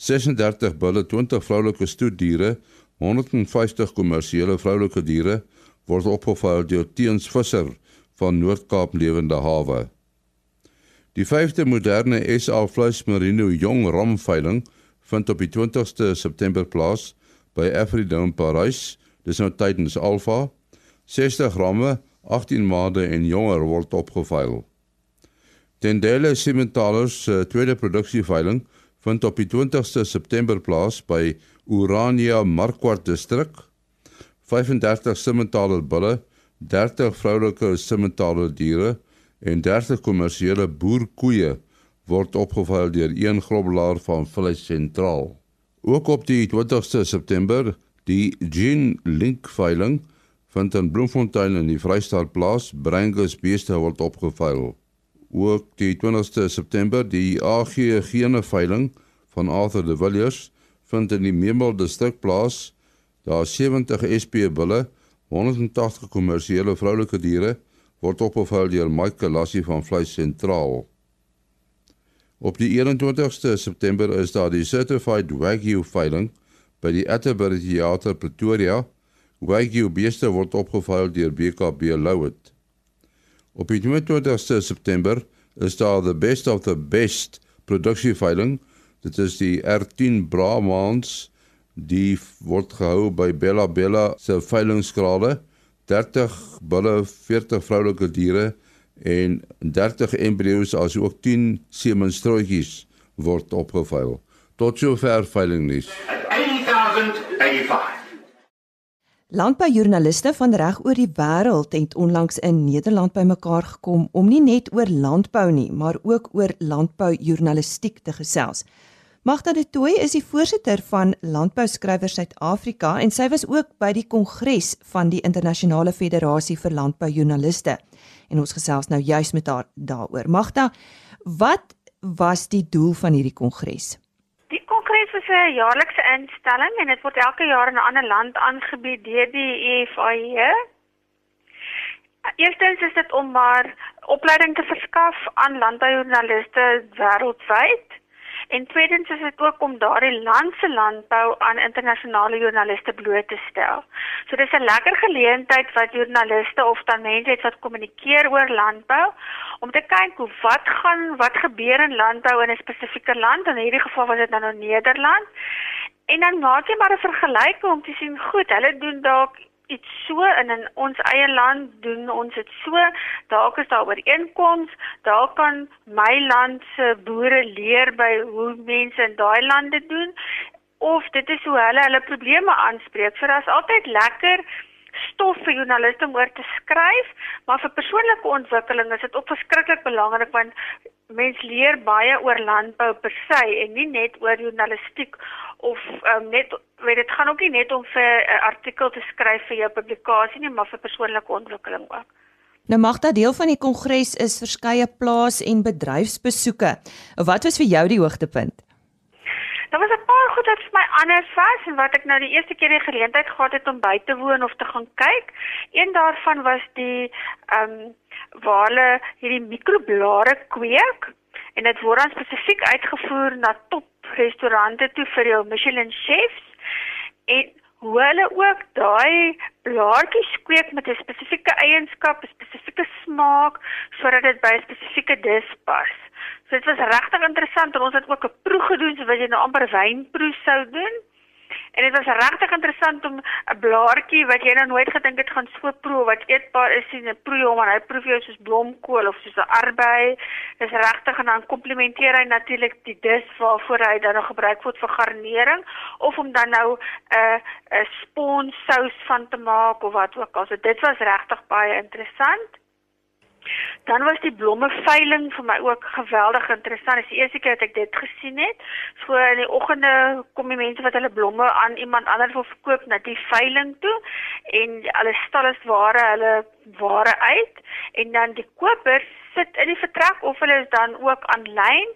36 0.00 0.78
bulle, 0.80 1.02
20 1.04 1.44
vroulike 1.44 1.84
stoetdiere, 1.84 2.54
150 3.04 3.92
kommersiële 3.92 4.56
vroulike 4.62 5.02
diere 5.04 5.42
word 5.90 6.08
opgevou 6.14 6.62
deur 6.70 6.88
Teens 6.96 7.28
Visser 7.28 7.68
van 8.16 8.40
Noord-Kaap 8.40 8.96
Lewende 8.96 9.42
Hawe. 9.44 9.82
Die 11.20 11.28
5de 11.28 11.68
moderne 11.68 12.22
SA 12.40 12.62
Vleis 12.64 13.02
Merino 13.04 13.50
Jong 13.52 13.84
Ram 13.92 14.16
veiling 14.16 14.64
vind 15.12 15.28
op 15.28 15.44
die 15.44 15.52
20ste 15.52 16.14
September 16.16 16.64
plaas 16.64 17.10
by 17.52 17.68
Afridome 17.76 18.32
Parys. 18.32 18.96
Dis 19.28 19.44
nou 19.44 19.52
tydens 19.52 20.00
Alpha 20.00 20.46
60 21.12 21.56
ramme, 21.60 21.98
18 22.24 22.64
maande 22.66 23.04
en 23.04 23.26
jonger 23.28 23.66
word 23.68 23.92
opgeveil. 23.94 24.62
Tendele 25.82 26.34
Sementalers 26.38 27.16
se 27.26 27.42
uh, 27.42 27.48
tweede 27.50 27.74
produksieveiling 27.76 28.62
vind 29.04 29.24
op 29.26 29.36
die 29.36 29.48
20ste 29.50 30.06
September 30.08 30.60
plaas 30.62 31.00
by 31.04 31.34
Urania 31.66 32.42
Markwart 32.46 33.04
distrik. 33.04 33.50
35 34.48 35.18
sementaler 35.18 35.82
bulle, 35.82 36.20
30 36.70 37.16
vroulike 37.18 37.74
sementaler 37.76 38.52
diere 38.54 38.94
en 39.42 39.60
30 39.60 40.00
kommersiële 40.06 40.68
boerkoeie 40.68 41.56
word 42.08 42.38
opgeveil 42.38 42.92
deur 42.94 43.12
een 43.18 43.42
groblaar 43.42 44.00
van 44.06 44.24
Vleis 44.26 44.64
Sentraal. 44.64 45.34
Ook 45.82 46.08
op 46.08 46.26
die 46.30 46.46
20ste 46.48 47.02
September 47.02 47.74
die 48.06 48.32
Gin 48.38 49.00
Link 49.04 49.50
veiling 49.50 50.00
vind 50.52 50.74
in 50.74 50.90
Bloemfontein 50.92 51.56
in 51.56 51.70
die 51.70 51.80
Vrystaat 51.80 52.32
plaas. 52.32 52.70
Brangus 52.72 53.36
beeste 53.40 53.78
word 53.80 54.00
opgeveil. 54.04 54.74
Ook 55.32 55.70
die 55.80 55.94
20ste 55.96 56.48
September 56.52 57.06
die 57.08 57.40
AG 57.40 57.78
gene 58.10 58.42
veiling 58.44 58.90
van 59.32 59.48
Arthur 59.48 59.86
de 59.86 59.96
Villiers 59.96 60.50
vind 60.92 61.12
in 61.12 61.24
die 61.24 61.32
Memel 61.32 61.72
distrik 61.76 62.20
plaas. 62.20 62.74
Daar 63.24 63.46
70 63.46 64.04
SP 64.22 64.48
bulle, 64.52 64.88
180 65.32 66.10
kommersiële 66.12 66.76
vroulike 66.76 67.20
diere 67.22 67.56
word 68.02 68.20
opgeveil 68.20 68.68
deur 68.68 68.90
Michael 68.90 69.38
Lassie 69.38 69.62
van 69.64 69.84
Vleis 69.86 70.12
Sentraal. 70.12 70.82
Op 72.42 72.58
die 72.58 72.74
21ste 72.74 73.54
September 73.56 74.10
is 74.18 74.34
daar 74.34 74.50
die 74.50 74.66
Certified 74.66 75.30
Wagyu 75.30 75.84
veiling 75.86 76.32
by 76.82 76.90
die 76.92 77.06
Atterbury 77.06 77.60
Theater 77.62 78.18
Pretoria 78.18 78.82
Wagyu 79.42 79.88
beeste 79.90 80.28
word 80.30 80.54
opgeveil 80.54 81.08
deur 81.10 81.32
BKB 81.34 81.96
Louet. 81.98 82.52
Op 83.58 83.72
die 83.74 83.80
22ste 83.82 84.60
September 84.62 85.18
is 85.58 85.76
daar 85.80 86.02
the 86.02 86.14
best 86.14 86.46
of 86.46 86.62
the 86.62 86.76
best 86.76 87.40
produksieveiling. 87.66 88.60
Dit 89.02 89.18
is 89.18 89.36
die 89.40 89.58
R10 89.66 90.28
Brahmans 90.30 91.32
die 91.74 92.18
word 92.46 92.72
gehou 92.78 93.10
by 93.10 93.32
Bella 93.34 93.66
Bella 93.66 94.12
se 94.22 94.38
veilingskrale. 94.40 95.40
30 95.90 96.30
bulle, 96.62 97.02
40 97.04 97.64
vroulike 97.66 98.10
diere 98.14 98.52
en 99.02 99.40
30 99.58 100.14
embrio's 100.22 100.76
as 100.78 100.94
ook 100.96 101.18
10 101.26 101.58
semenstrooitjies 101.74 102.86
word 103.18 103.50
opgeveil. 103.52 104.20
Tot 104.54 104.78
sover 104.78 105.26
veiling 105.26 105.66
nuus. 105.66 105.90
80085 106.30 108.01
Landboujoernaliste 109.32 110.34
van 110.36 110.52
reg 110.60 110.76
oor 110.84 110.98
die 110.98 111.08
wêreld 111.16 111.72
het 111.72 111.94
onlangs 111.96 112.36
in 112.44 112.64
Nederland 112.66 113.14
bymekaar 113.16 113.64
gekom 113.64 114.08
om 114.12 114.26
nie 114.28 114.42
net 114.44 114.66
oor 114.76 114.90
landbou 114.92 115.46
nie, 115.52 115.70
maar 115.72 115.96
ook 116.02 116.28
oor 116.36 116.52
landboujoernalistiek 116.58 118.02
te 118.04 118.12
gesels. 118.12 118.66
Magda 119.24 119.54
de 119.56 119.64
Tooy 119.64 119.94
is 120.04 120.12
die 120.12 120.24
voorsitter 120.24 120.82
van 120.84 121.14
Landbouskrywers 121.20 122.18
Suid-Afrika 122.18 122.98
en 123.00 123.10
sy 123.10 123.30
was 123.32 123.46
ook 123.48 123.72
by 123.80 123.94
die 123.96 124.04
kongres 124.04 124.74
van 124.92 125.08
die 125.08 125.24
Internasionale 125.24 125.96
Federasie 125.96 126.58
vir 126.60 126.76
Landboujoernaliste. 126.76 127.78
En 128.28 128.44
ons 128.44 128.52
gesels 128.52 128.92
nou 128.92 129.00
juis 129.00 129.32
met 129.32 129.48
haar 129.48 129.70
daaroor. 129.74 130.28
Magda, 130.28 130.68
Wat 131.24 131.74
was 132.00 132.48
die 132.48 132.66
doel 132.68 132.92
van 132.92 133.14
hierdie 133.14 133.32
kongres? 133.32 133.96
Die 134.92 134.98
kongres 134.98 135.22
is 135.22 135.28
'n 135.34 135.54
jaarlikse 135.54 136.02
instelling 136.14 136.74
en 136.76 136.86
dit 136.86 137.00
word 137.00 137.16
elke 137.16 137.44
jaar 137.44 137.68
in 137.68 137.74
'n 137.74 137.86
ander 137.88 138.06
land 138.06 138.36
aangebied 138.36 139.04
deur 139.04 139.30
die 139.30 139.54
EFAE. 139.74 140.48
Eerstens 142.36 142.80
is 142.80 142.94
dit 142.94 143.12
om 143.12 143.30
maar 143.30 143.74
opleiding 144.16 144.54
te 144.54 144.62
verskaf 144.62 145.16
aan 145.34 145.58
landboujoernaliste 145.58 146.84
wêreldwyd. 147.00 147.88
En 148.48 148.66
tweedens 148.66 149.08
is 149.08 149.20
dit 149.20 149.40
ook 149.40 149.60
om 149.60 149.78
daardie 149.78 150.22
land 150.22 150.54
se 150.54 150.68
landbou 150.68 151.34
aan 151.38 151.58
internasionale 151.58 152.38
joernaliste 152.38 152.92
bloot 152.92 153.28
te 153.28 153.38
stel. 153.50 153.84
So 154.26 154.36
dis 154.36 154.52
'n 154.52 154.64
lekker 154.64 154.96
geleentheid 154.96 155.72
wat 155.72 155.92
joernaliste 155.92 156.64
of 156.64 156.82
dan 156.84 157.00
mense 157.00 157.30
het 157.30 157.42
wat 157.42 157.58
kommunikeer 157.58 158.30
oor 158.30 158.48
landbou 158.48 159.12
om 159.60 159.70
te 159.70 159.84
kyk 159.86 160.12
hoe 160.16 160.30
wat 160.42 160.64
gaan 160.64 161.16
wat 161.16 161.36
gebeur 161.36 161.80
in 161.80 161.96
landbou 161.96 162.42
in 162.42 162.50
'n 162.50 162.62
spesifieke 162.64 163.14
land. 163.14 163.46
In 163.46 163.56
hierdie 163.56 163.86
geval 163.86 164.06
was 164.06 164.16
dit 164.16 164.30
nou 164.30 164.54
Nederland. 164.54 165.26
En 166.06 166.20
dan 166.20 166.38
maak 166.38 166.66
jy 166.66 166.76
maar 166.76 166.92
'n 166.92 167.06
vergelyking 167.08 167.72
om 167.72 167.82
te 167.82 167.92
sien, 167.92 168.18
goed, 168.18 168.48
hulle 168.48 168.78
doen 168.78 169.00
dalk 169.00 169.36
iets 169.76 169.96
so 170.06 170.28
in 170.42 170.50
in 170.56 170.64
ons 170.86 171.02
eie 171.12 171.28
land 171.34 171.70
doen 171.86 172.10
ons 172.10 172.34
dit 172.34 172.56
so 172.62 172.86
dalk 173.34 173.58
is 173.62 173.68
daar 173.74 173.88
ooreenkoms 173.88 174.72
daar 175.08 175.28
kan 175.40 175.66
my 176.00 176.14
land 176.32 176.64
se 176.76 176.94
boere 177.08 177.44
leer 177.58 177.94
by 178.02 178.12
hoe 178.34 178.50
mense 178.72 179.08
in 179.08 179.16
daai 179.20 179.40
lande 179.52 179.86
doen 179.94 180.12
of 180.82 181.08
dit 181.16 181.28
is 181.28 181.44
hoe 181.44 181.58
hulle 181.58 181.82
hulle 181.86 182.00
probleme 182.10 182.54
aanspreek. 182.66 183.16
So 183.16 183.26
daar's 183.30 183.50
altyd 183.56 183.86
lekker 183.86 184.42
stof 185.06 185.38
vir 185.46 185.54
joernaliste 185.56 186.04
om 186.04 186.16
oor 186.18 186.30
te 186.36 186.44
skryf, 186.56 187.12
maar 187.46 187.60
vir 187.62 187.72
persoonlike 187.76 188.32
ontwikkeling 188.38 188.90
is 188.96 189.04
dit 189.06 189.14
ook 189.16 189.30
verskriklik 189.30 189.84
belangrik 189.86 190.34
want 190.34 190.58
mens 191.20 191.38
leer 191.46 191.78
baie 191.86 192.18
oor 192.26 192.40
landbou 192.48 192.90
per 193.04 193.14
se 193.28 193.40
en 193.62 193.72
nie 193.78 193.86
net 193.94 194.18
oor 194.24 194.42
journalistiek 194.46 195.16
of 195.62 195.78
um, 196.12 196.28
net 196.30 196.50
weet 196.82 196.98
dit 196.98 197.10
gaan 197.10 197.28
ook 197.28 197.40
nie 197.40 197.50
net 197.50 197.72
om 197.72 197.84
vir 197.94 198.02
'n 198.02 198.34
uh, 198.34 198.42
artikel 198.50 198.90
te 198.90 199.02
skryf 199.12 199.46
vir 199.48 199.56
jou 199.56 199.70
publikasie 199.70 200.40
nie, 200.40 200.50
maar 200.50 200.66
vir 200.66 200.78
persoonlike 200.78 201.32
ontwikkeling 201.32 201.86
ook. 201.88 202.08
Nou 202.66 202.80
mag 202.80 202.98
dat 202.98 203.14
deel 203.14 203.32
van 203.32 203.46
die 203.46 203.58
kongres 203.58 204.14
is 204.14 204.38
verskeie 204.38 204.86
plaas 204.98 205.40
en 205.40 205.62
bedryfsbesoeke. 205.62 206.76
Wat 207.30 207.44
was 207.44 207.58
vir 207.60 207.68
jou 207.74 207.88
die 207.88 207.98
hoogtepunt? 207.98 208.56
Daar 209.70 209.80
was 209.80 209.90
'n 209.90 210.06
paar 210.10 210.28
goed 210.34 210.46
wat 210.46 210.62
vir 210.64 210.74
my 210.78 210.86
anders 211.02 211.34
was 211.34 211.60
en 211.66 211.74
wat 211.74 211.94
ek 211.94 212.04
nou 212.04 212.18
die 212.20 212.34
eerste 212.36 212.54
keer 212.54 212.68
die 212.68 212.86
geleentheid 212.88 213.28
gehad 213.28 213.52
het 213.52 213.68
om 213.68 213.80
by 213.80 213.98
te 214.04 214.16
woon 214.16 214.42
of 214.42 214.54
te 214.56 214.64
gaan 214.64 214.86
kyk. 214.94 215.26
Een 215.72 215.92
daarvan 215.92 216.42
was 216.42 216.62
die 216.74 217.10
ehm 217.46 217.70
um, 217.70 217.94
waar 218.40 218.66
hulle 218.66 219.00
hierdie 219.20 219.40
mikroblare 219.40 220.36
kweek 220.48 221.12
en 221.54 221.68
dit 221.68 221.80
word 221.80 222.02
dan 222.02 222.14
spesifiek 222.14 222.62
uitgevoer 222.74 223.36
na 223.36 223.56
top 223.68 224.14
restaurante 224.16 224.88
toe 224.96 225.06
vir 225.14 225.26
jou 225.32 225.42
Michelin 225.48 225.92
chefs 225.92 226.44
en 227.36 227.50
hoe 227.82 227.98
hulle 228.02 228.26
ook 228.30 228.60
daai 228.78 229.36
blaartjies 229.66 230.32
kweek 230.48 230.72
met 230.72 230.88
'n 230.88 231.02
spesifieke 231.02 231.54
eienskap, 231.64 232.22
'n 232.22 232.34
spesifieke 232.34 232.86
smaak 233.02 233.58
sodat 234.00 234.22
dit 234.22 234.40
by 234.40 234.52
'n 234.54 234.62
spesifieke 234.62 235.20
dis 235.20 235.48
pas. 235.64 235.92
So 236.48 236.56
dit 236.56 236.64
was 236.64 236.78
regtig 236.78 237.22
interessant 237.28 237.74
en 237.74 237.80
ons 237.80 237.94
het 237.94 238.08
ook 238.08 238.24
'n 238.24 238.36
proe 238.42 238.62
gedoen 238.62 238.96
so 238.96 239.04
wat 239.04 239.18
jy 239.18 239.26
nou 239.26 239.42
amper 239.42 239.66
wynproe 239.70 240.34
sou 240.44 240.70
doen. 240.70 240.94
En 241.72 241.82
dit 241.82 241.96
was 241.96 242.06
regtig 242.06 242.50
interessant 242.50 243.04
om 243.04 243.16
'n 243.20 243.58
blaartjie 243.60 244.26
wat 244.26 244.42
jy 244.42 244.52
nou 244.54 244.66
nooit 244.66 244.90
gedink 244.90 245.18
het 245.18 245.30
gaan 245.30 245.48
so 245.60 245.70
proe 245.80 246.04
wat 246.04 246.22
eetbaar 246.26 246.72
is 246.72 246.88
en 246.92 247.08
'n 247.08 247.22
proe 247.22 247.48
om 247.48 247.60
en 247.62 247.72
hy 247.72 247.80
proe 247.80 248.02
jou 248.02 248.20
soos 248.20 248.42
blomkool 248.42 249.08
of 249.08 249.16
soos 249.22 249.36
'n 249.36 249.52
arbei. 249.60 250.16
Dis 250.58 250.70
regtig 250.70 251.18
en 251.18 251.24
dan 251.24 251.46
komplementeer 251.46 252.18
hy 252.18 252.24
natuurlik 252.24 252.74
die 252.84 252.98
dis 253.00 253.26
waarvoor 253.38 253.78
hy 253.78 253.98
dan 253.98 254.14
nog 254.14 254.26
gebruik 254.26 254.62
word 254.62 254.78
vir 254.78 254.88
garnering 254.88 255.64
of 255.98 256.18
om 256.18 256.32
dan 256.32 256.48
nou 256.50 256.78
'n 257.10 257.40
'n 257.70 257.86
sponsous 258.00 258.96
van 259.06 259.28
te 259.28 259.36
maak 259.36 259.82
of 259.82 259.92
wat 259.92 260.16
ook 260.16 260.36
al. 260.36 260.46
So 260.46 260.56
dit 260.60 260.80
was 260.80 260.98
regtig 260.98 261.46
baie 261.46 261.74
interessant. 261.74 262.61
Dan 263.84 264.04
was 264.04 264.20
die 264.22 264.32
blomme 264.32 264.68
veiling 264.86 265.30
vir 265.34 265.44
my 265.44 265.58
ook 265.58 265.84
geweldig 265.94 266.48
interessant. 266.48 266.96
Dit 266.96 267.04
is 267.04 267.10
die 267.10 267.20
eerste 267.22 267.38
keer 267.38 267.56
dat 267.58 267.68
ek 267.68 267.74
dit 267.74 267.96
gesien 268.02 268.38
het. 268.38 268.66
So 269.04 269.16
in 269.16 269.42
die 269.42 269.48
oggende 269.48 270.24
kom 270.38 270.52
die 270.52 270.60
mense 270.60 270.82
wat 270.82 270.98
hulle 270.98 271.10
blomme 271.10 271.48
aan 271.52 271.76
iemand 271.76 272.06
anders 272.06 272.32
wil 272.32 272.44
verkoop 272.44 272.86
na 272.86 272.98
die 273.02 273.18
veiling 273.30 273.74
toe 273.80 273.96
en 274.60 274.78
alles 275.02 275.24
stal 275.28 275.50
is 275.50 275.64
ware 275.64 276.04
hulle 276.10 276.34
ware 276.78 277.18
uit 277.18 277.64
en 277.92 278.12
dan 278.12 278.38
die 278.38 278.46
kopers 278.56 279.10
sit 279.34 279.56
in 279.56 279.70
die 279.72 279.78
vertrek 279.80 280.22
of 280.22 280.38
hulle 280.38 280.60
is 280.62 280.68
dan 280.70 280.96
ook 281.00 281.24
aanlyn 281.34 281.90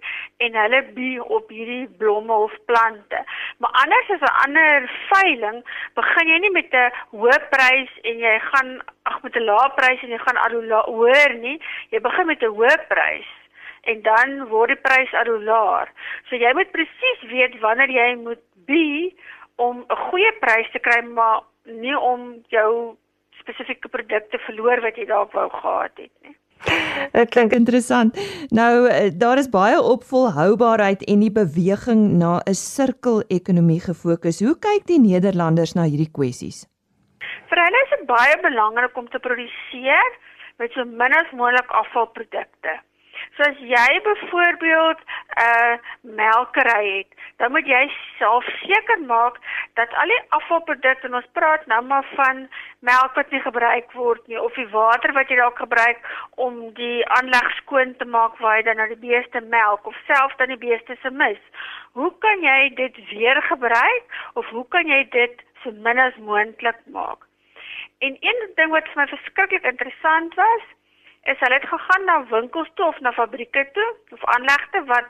en 0.45 0.59
hulle 0.62 0.83
bi 0.97 1.09
op 1.21 1.50
hierdie 1.52 1.88
blomme 1.99 2.33
of 2.33 2.55
plante. 2.64 3.23
Maar 3.59 3.73
anders 3.83 4.11
as 4.16 4.25
'n 4.28 4.38
ander 4.45 4.90
veiling, 5.12 5.64
begin 5.95 6.28
jy 6.28 6.38
nie 6.38 6.50
met 6.50 6.75
'n 6.75 6.93
hoë 7.12 7.38
prys 7.50 7.93
en 8.02 8.19
jy 8.19 8.38
gaan 8.50 8.83
ag 9.02 9.23
met 9.23 9.37
'n 9.37 9.45
lae 9.45 9.71
prys 9.76 10.02
en 10.02 10.11
jy 10.11 10.19
gaan 10.19 10.37
al 10.37 10.85
hoër 10.87 11.35
nie. 11.35 11.61
Jy 11.90 12.00
begin 12.00 12.26
met 12.26 12.43
'n 12.43 12.57
hoë 12.59 12.87
prys 12.88 13.28
en 13.83 14.02
dan 14.02 14.49
word 14.49 14.69
die 14.69 14.83
prys 14.83 15.12
al 15.14 15.31
hoe 15.31 15.43
laer. 15.43 15.90
So 16.28 16.37
jy 16.37 16.52
moet 16.52 16.71
presies 16.71 17.21
weet 17.31 17.59
wanneer 17.61 17.90
jy 17.90 18.14
moet 18.14 18.43
bi 18.66 19.14
om 19.57 19.85
'n 19.88 19.97
goeie 20.11 20.33
prys 20.40 20.71
te 20.73 20.78
kry, 20.78 21.02
maar 21.02 21.40
nie 21.64 21.99
om 21.99 22.45
jou 22.49 22.97
spesifieke 23.40 23.88
produkte 23.88 24.38
verloor 24.38 24.81
wat 24.81 24.97
jy 24.97 25.07
dalk 25.07 25.33
wou 25.33 25.49
gehad 25.50 25.97
het 25.97 26.12
nie. 26.23 26.37
Dit 27.16 27.30
klink 27.30 27.52
interessant. 27.52 28.16
Nou 28.50 28.88
eh, 28.88 29.10
daar 29.14 29.38
is 29.38 29.48
baie 29.48 29.80
op 29.80 30.04
volhoubaarheid 30.04 31.04
en 31.04 31.20
die 31.20 31.32
beweging 31.32 32.18
na 32.22 32.40
'n 32.44 32.54
sirkelekonomie 32.54 33.80
gefokus. 33.80 34.40
Hoe 34.40 34.58
kyk 34.58 34.86
die 34.86 35.00
Nederlanders 35.00 35.75
na 35.75 35.82
hierdie 35.82 36.12
kwessies? 36.12 36.66
Vir 37.48 37.58
hulle 37.64 37.80
is 37.84 37.92
dit 37.96 38.06
baie 38.06 38.36
belangrik 38.42 38.96
om 38.96 39.08
te 39.08 39.18
produseer 39.18 40.10
met 40.58 40.72
so 40.72 40.84
min 40.84 41.12
as 41.14 41.32
moontlik 41.32 41.70
afvalprodukte. 41.70 42.80
So 43.37 43.42
as 43.42 43.58
jy 43.58 44.00
byvoorbeeld 44.04 45.00
'n 45.00 45.42
uh, 45.49 45.75
melkery 46.02 46.85
het, 46.99 47.11
dan 47.37 47.52
moet 47.52 47.66
jy 47.66 47.82
self 48.18 48.44
seker 48.62 49.00
maak 49.06 49.37
dat 49.75 49.94
al 49.94 50.08
die 50.08 50.23
afvalprodukte, 50.28 51.12
ons 51.12 51.32
praat 51.32 51.66
nou 51.66 51.82
maar 51.85 52.06
van 52.14 52.49
melk 52.80 53.14
wat 53.14 53.30
nie 53.30 53.40
gebruik 53.40 53.92
word 53.92 54.26
nie 54.26 54.40
of 54.40 54.54
die 54.54 54.68
water 54.73 55.12
wat 55.12 55.28
jy 55.28 55.37
dalk 55.37 55.58
gebruik 55.58 56.00
om 56.46 56.73
die 56.75 57.06
aanleg 57.18 57.50
skoon 57.61 57.96
te 57.96 58.04
maak 58.04 58.38
waar 58.38 58.56
jy 58.56 58.62
dan 58.62 58.76
na 58.76 58.87
die 58.87 59.04
beeste 59.08 59.40
melk 59.40 59.87
of 59.87 60.00
self 60.06 60.37
dan 60.37 60.49
die 60.49 60.64
beeste 60.68 60.96
se 61.02 61.11
mis. 61.11 61.42
Hoe 61.92 62.12
kan 62.25 62.42
jy 62.42 62.75
dit 62.75 62.96
weer 63.11 63.42
gebruik 63.42 64.04
of 64.35 64.46
hoe 64.46 64.66
kan 64.68 64.88
jy 64.88 65.04
dit 65.11 65.44
so 65.62 65.73
min 65.73 65.99
as 65.99 66.16
moontlik 66.16 66.80
maak? 66.87 67.26
En 67.99 68.16
een 68.20 68.40
ding 68.56 68.70
wat 68.70 68.88
vir 68.92 69.02
my 69.02 69.06
verskriklik 69.08 69.64
interessant 69.64 70.35
was, 70.35 70.64
is 71.33 71.38
hulle 71.38 71.54
het 71.54 71.68
gegaan 71.68 72.04
na 72.04 72.16
winkels 72.30 72.71
toe 72.75 72.87
of 72.87 73.00
na 73.00 73.12
fabrieke 73.12 73.68
toe 73.73 73.95
of 74.11 74.25
aanlegte 74.25 74.85
wat 74.85 75.09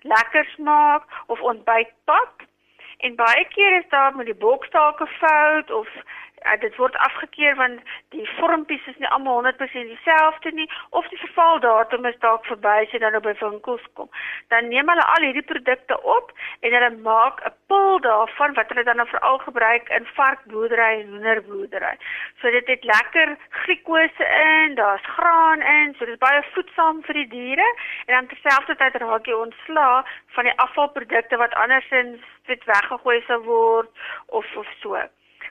lekker 0.00 0.44
smaak 0.44 1.02
of 1.26 1.40
ontbyt 1.40 1.92
pak. 2.04 2.48
En 2.98 3.14
baie 3.14 3.44
keer 3.48 3.76
is 3.78 3.88
daar 3.88 4.16
met 4.16 4.26
die 4.26 4.34
boksdalke 4.34 5.06
fout 5.06 5.70
of 5.70 5.88
uh, 6.44 6.56
dit 6.60 6.76
word 6.76 6.96
afgekeur 6.96 7.56
want 7.56 7.80
die 8.14 8.26
vormpies 8.38 8.86
is 8.86 8.98
nie 8.98 9.08
almal 9.08 9.42
100% 9.44 9.92
dieselfde 9.92 10.52
nie 10.56 10.68
of 10.90 11.08
die 11.12 11.20
vervaldatum 11.24 12.06
is 12.10 12.18
dalk 12.24 12.46
verby 12.48 12.76
as 12.84 12.94
jy 12.94 13.00
dan 13.02 13.18
op 13.18 13.26
by 13.26 13.34
winkels 13.40 13.84
kom. 13.98 14.10
Dan 14.54 14.68
neem 14.72 14.88
hulle 14.92 15.06
al 15.14 15.26
hierdie 15.26 15.46
produkte 15.52 15.98
op 16.16 16.32
en 16.60 16.76
hulle 16.76 16.90
maak 17.06 17.44
'n 17.44 17.54
pil 17.72 18.00
daarvan 18.06 18.54
wat 18.58 18.68
hulle 18.72 18.84
dan 18.84 19.06
veral 19.06 19.38
gebruik 19.38 19.88
in 19.98 20.06
varkboerdery 20.16 21.00
en 21.00 21.12
hoenderboerdery. 21.14 21.94
So 22.40 22.50
dit 22.50 22.66
het 22.66 22.84
lekker 22.84 23.36
glikose 23.62 24.26
in, 24.54 24.74
daar's 24.74 25.06
graan 25.16 25.60
in, 25.60 25.94
so 25.94 26.04
dit 26.04 26.14
is 26.14 26.24
baie 26.26 26.42
voedsaam 26.54 27.02
vir 27.02 27.14
die 27.14 27.28
diere 27.36 27.68
en 28.06 28.14
dan 28.14 28.26
terselfdertyd 28.26 29.00
raak 29.02 29.26
jy 29.26 29.34
ontslaa 29.34 30.04
van 30.36 30.44
die 30.44 30.58
afvalprodukte 30.66 31.36
wat 31.36 31.54
andersins 31.54 32.20
net 32.46 32.64
weggegooi 32.64 33.22
sou 33.26 33.40
word 33.46 33.90
of 34.26 34.56
of 34.56 34.66
so. 34.82 34.96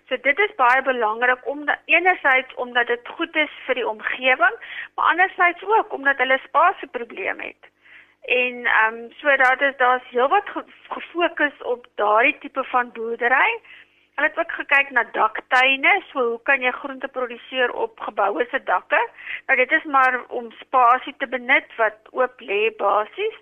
So 0.10 0.18
dit 0.26 0.40
is 0.40 0.56
baie 0.58 0.82
belangrik 0.82 1.48
om 1.48 1.66
enerzijds 1.86 2.54
omdat 2.56 2.88
dit 2.88 3.08
goed 3.18 3.36
is 3.36 3.52
vir 3.66 3.76
die 3.78 3.88
omgewing, 3.88 4.56
maar 4.96 5.06
anderzijds 5.12 5.64
ook 5.64 5.94
omdat 5.94 6.18
hulle 6.18 6.40
spasieprobleme 6.44 7.44
het. 7.44 7.70
En 8.22 8.66
ehm 8.66 8.94
um, 8.94 9.12
so 9.20 9.36
dat 9.36 9.62
is 9.62 9.78
daar's 9.78 10.10
heelwat 10.10 10.50
gefokus 10.88 11.62
op 11.62 11.86
daardie 11.96 12.38
tipe 12.40 12.64
van 12.64 12.92
boerdery. 12.92 13.60
Hulle 14.20 14.32
het 14.32 14.40
ook 14.40 14.52
gekyk 14.52 14.90
na 14.90 15.04
daktuine, 15.12 15.92
so 16.12 16.24
hoe 16.30 16.40
kan 16.44 16.60
jy 16.62 16.72
groente 16.76 17.08
produseer 17.08 17.72
op 17.72 18.00
geboue 18.04 18.46
se 18.52 18.60
dakke? 18.68 19.00
Nou 19.48 19.56
dit 19.58 19.72
is 19.72 19.86
maar 19.94 20.18
om 20.28 20.50
spasie 20.60 21.14
te 21.18 21.28
benut 21.28 21.70
wat 21.78 22.12
oop 22.12 22.44
lê 22.50 22.58
basies. 22.82 23.38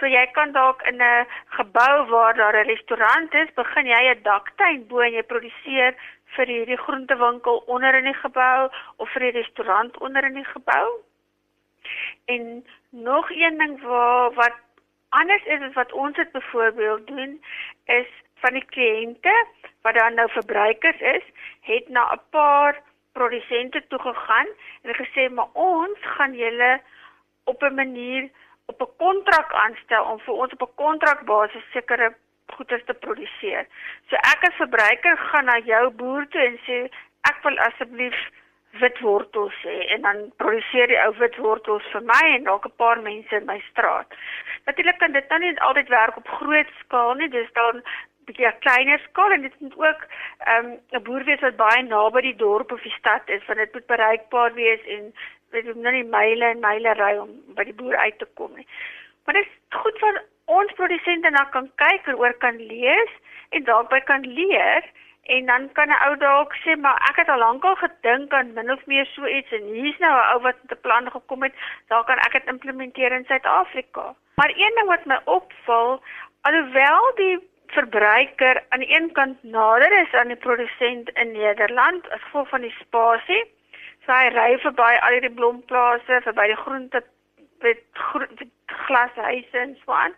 So 0.00 0.10
jy 0.10 0.24
kan 0.38 0.50
dalk 0.56 0.82
in 0.90 0.98
'n 0.98 1.28
gebou 1.58 2.06
waar 2.10 2.34
daar 2.34 2.58
'n 2.58 2.66
restaurant 2.72 3.34
is, 3.34 3.54
begin 3.54 3.86
jy 3.86 4.02
'n 4.14 4.22
daktuin 4.22 4.86
bo 4.88 4.98
en 4.98 5.12
jy 5.12 5.22
produseer 5.22 5.94
vir 6.34 6.46
hierdie 6.46 6.82
groentewinkel 6.84 7.62
onder 7.66 7.94
in 7.94 8.10
die 8.10 8.20
gebou 8.24 8.68
of 8.96 9.08
vir 9.10 9.20
die 9.20 9.38
restaurant 9.40 9.98
onder 9.98 10.24
in 10.24 10.34
die 10.34 10.50
gebou. 10.52 10.86
En 12.24 12.66
nog 12.90 13.30
een 13.30 13.58
ding 13.58 13.82
waar 13.82 14.32
wat 14.34 14.58
anders 15.08 15.44
is 15.44 15.60
as 15.60 15.74
wat 15.74 15.92
ons 15.92 16.16
dit 16.16 16.32
byvoorbeeld 16.32 17.06
doen 17.06 17.42
is 17.84 18.10
van 18.46 18.58
die 18.58 18.68
kliënte 18.74 19.34
wat 19.86 19.98
dan 19.98 20.14
nou 20.18 20.28
verbruikers 20.30 21.00
is, 21.18 21.24
het 21.70 21.88
na 21.88 22.02
'n 22.14 22.22
paar 22.30 22.82
produsente 23.18 23.82
toe 23.88 23.98
gegaan 23.98 24.48
en 24.82 24.94
gesê 25.02 25.22
maar 25.30 25.50
ons 25.52 25.98
gaan 26.16 26.34
julle 26.34 26.80
op 27.44 27.62
'n 27.62 27.74
manier 27.74 28.30
op 28.66 28.80
'n 28.82 28.96
kontrak 29.04 29.52
aanstel 29.64 30.04
om 30.04 30.18
vir 30.18 30.34
ons 30.34 30.52
op 30.52 30.62
'n 30.62 30.74
kontrakbasis 30.74 31.70
sekere 31.72 32.14
goeder 32.46 32.84
te 32.84 32.94
produseer. 32.94 33.66
So 34.08 34.14
ek 34.16 34.40
as 34.48 34.60
verbruiker 34.62 35.16
gaan 35.18 35.44
na 35.44 35.58
jou 35.58 35.90
boer 35.90 36.28
toe 36.28 36.40
en 36.40 36.58
sê 36.66 36.76
ek 37.30 37.42
wil 37.42 37.58
asseblief 37.58 38.18
witwortels 38.80 39.56
hê 39.62 39.78
en 39.94 40.00
dan 40.02 40.32
produseer 40.36 40.86
die 40.86 41.00
ou 41.04 41.12
witwortels 41.18 41.86
vir 41.92 42.04
my 42.10 42.24
en 42.34 42.44
dalk 42.44 42.66
'n 42.66 42.76
paar 42.82 43.00
mense 43.00 43.36
in 43.36 43.46
my 43.46 43.60
straat. 43.70 44.06
Natuurlik 44.66 44.98
kan 44.98 45.12
dit 45.12 45.28
nou 45.28 45.38
nie 45.40 45.60
altyd 45.60 45.88
werk 45.88 46.16
op 46.16 46.28
groot 46.28 46.70
skaal 46.84 47.14
nie, 47.14 47.28
dis 47.28 47.52
dan 47.52 47.82
'n 48.30 48.58
kleiner 48.58 48.98
skaal 48.98 49.30
en 49.30 49.42
dit 49.42 49.60
moet 49.60 49.78
ook 49.78 50.02
ehm, 50.38 50.66
'n 50.66 50.96
um, 50.96 51.02
boer 51.02 51.24
wees 51.24 51.40
wat 51.40 51.56
baie 51.56 51.82
naby 51.82 52.20
die 52.20 52.36
dorp 52.36 52.72
of 52.72 52.82
die 52.82 52.98
stad 52.98 53.28
is 53.28 53.46
want 53.46 53.58
dit 53.58 53.72
moet 53.72 53.86
bereikbaar 53.86 54.54
wees 54.54 54.82
en 54.96 55.14
weet 55.50 55.64
jy 55.64 55.72
nou 55.74 55.92
nie 55.92 56.04
myle 56.04 56.44
en 56.44 56.60
myle 56.60 56.92
ry 56.92 57.16
om 57.16 57.30
by 57.54 57.64
die 57.64 57.78
boer 57.80 57.96
uit 57.96 58.18
te 58.18 58.28
kom 58.34 58.52
nie. 58.56 58.66
Maar 59.24 59.34
dit 59.34 59.46
is 59.46 59.78
goed 59.78 59.98
vir 59.98 60.22
ons 60.44 60.72
produsente 60.72 61.30
na 61.30 61.44
kan 61.44 61.70
kyk 61.74 62.06
en 62.06 62.18
oor 62.18 62.34
kan 62.34 62.56
lees 62.56 63.12
en 63.50 63.64
daarby 63.64 64.00
kan 64.00 64.26
leer 64.26 64.84
En 65.26 65.46
dan 65.46 65.72
kan 65.72 65.88
'n 65.88 66.02
ou 66.06 66.16
dalk 66.16 66.54
sê, 66.54 66.76
maar 66.78 66.98
ek 67.10 67.16
het 67.16 67.28
al 67.28 67.38
lankal 67.38 67.74
gedink 67.74 68.32
aan 68.32 68.52
min 68.52 68.70
of 68.72 68.86
meer 68.86 69.06
so 69.06 69.26
iets 69.26 69.50
en 69.52 69.64
hier's 69.72 69.98
nou 69.98 70.14
'n 70.14 70.28
ou 70.32 70.40
wat 70.40 70.56
met 70.62 70.78
'n 70.78 70.80
plan 70.80 71.10
gekom 71.10 71.42
het, 71.42 71.54
daar 71.88 72.04
kan 72.04 72.18
ek 72.18 72.32
dit 72.32 72.46
implementeer 72.46 73.12
in 73.12 73.24
Suid-Afrika. 73.24 74.14
Maar 74.34 74.50
een 74.50 74.74
ding 74.74 74.86
wat 74.86 75.04
my 75.04 75.18
opval, 75.24 76.02
alhoewel 76.40 77.12
die 77.14 77.38
verbruiker 77.72 78.62
aan 78.68 78.78
die 78.78 78.94
een 78.94 79.12
kant 79.12 79.42
nader 79.42 79.92
is 80.00 80.12
aan 80.12 80.28
die 80.28 80.36
produsent 80.36 81.10
in 81.10 81.32
Nederland 81.32 82.10
as 82.10 82.22
gevolg 82.22 82.48
van 82.48 82.60
die 82.60 82.74
spasie, 82.80 83.42
so 84.04 84.12
hy 84.12 84.28
ry 84.28 84.58
verby 84.58 84.92
al 85.00 85.16
hierdie 85.16 85.34
blomplase, 85.34 86.20
verby 86.28 86.46
die 86.46 86.62
groente 86.62 87.02
met 87.64 87.82
glashuise 88.86 89.58
en 89.58 89.76
so 89.84 89.92
aan 89.92 90.14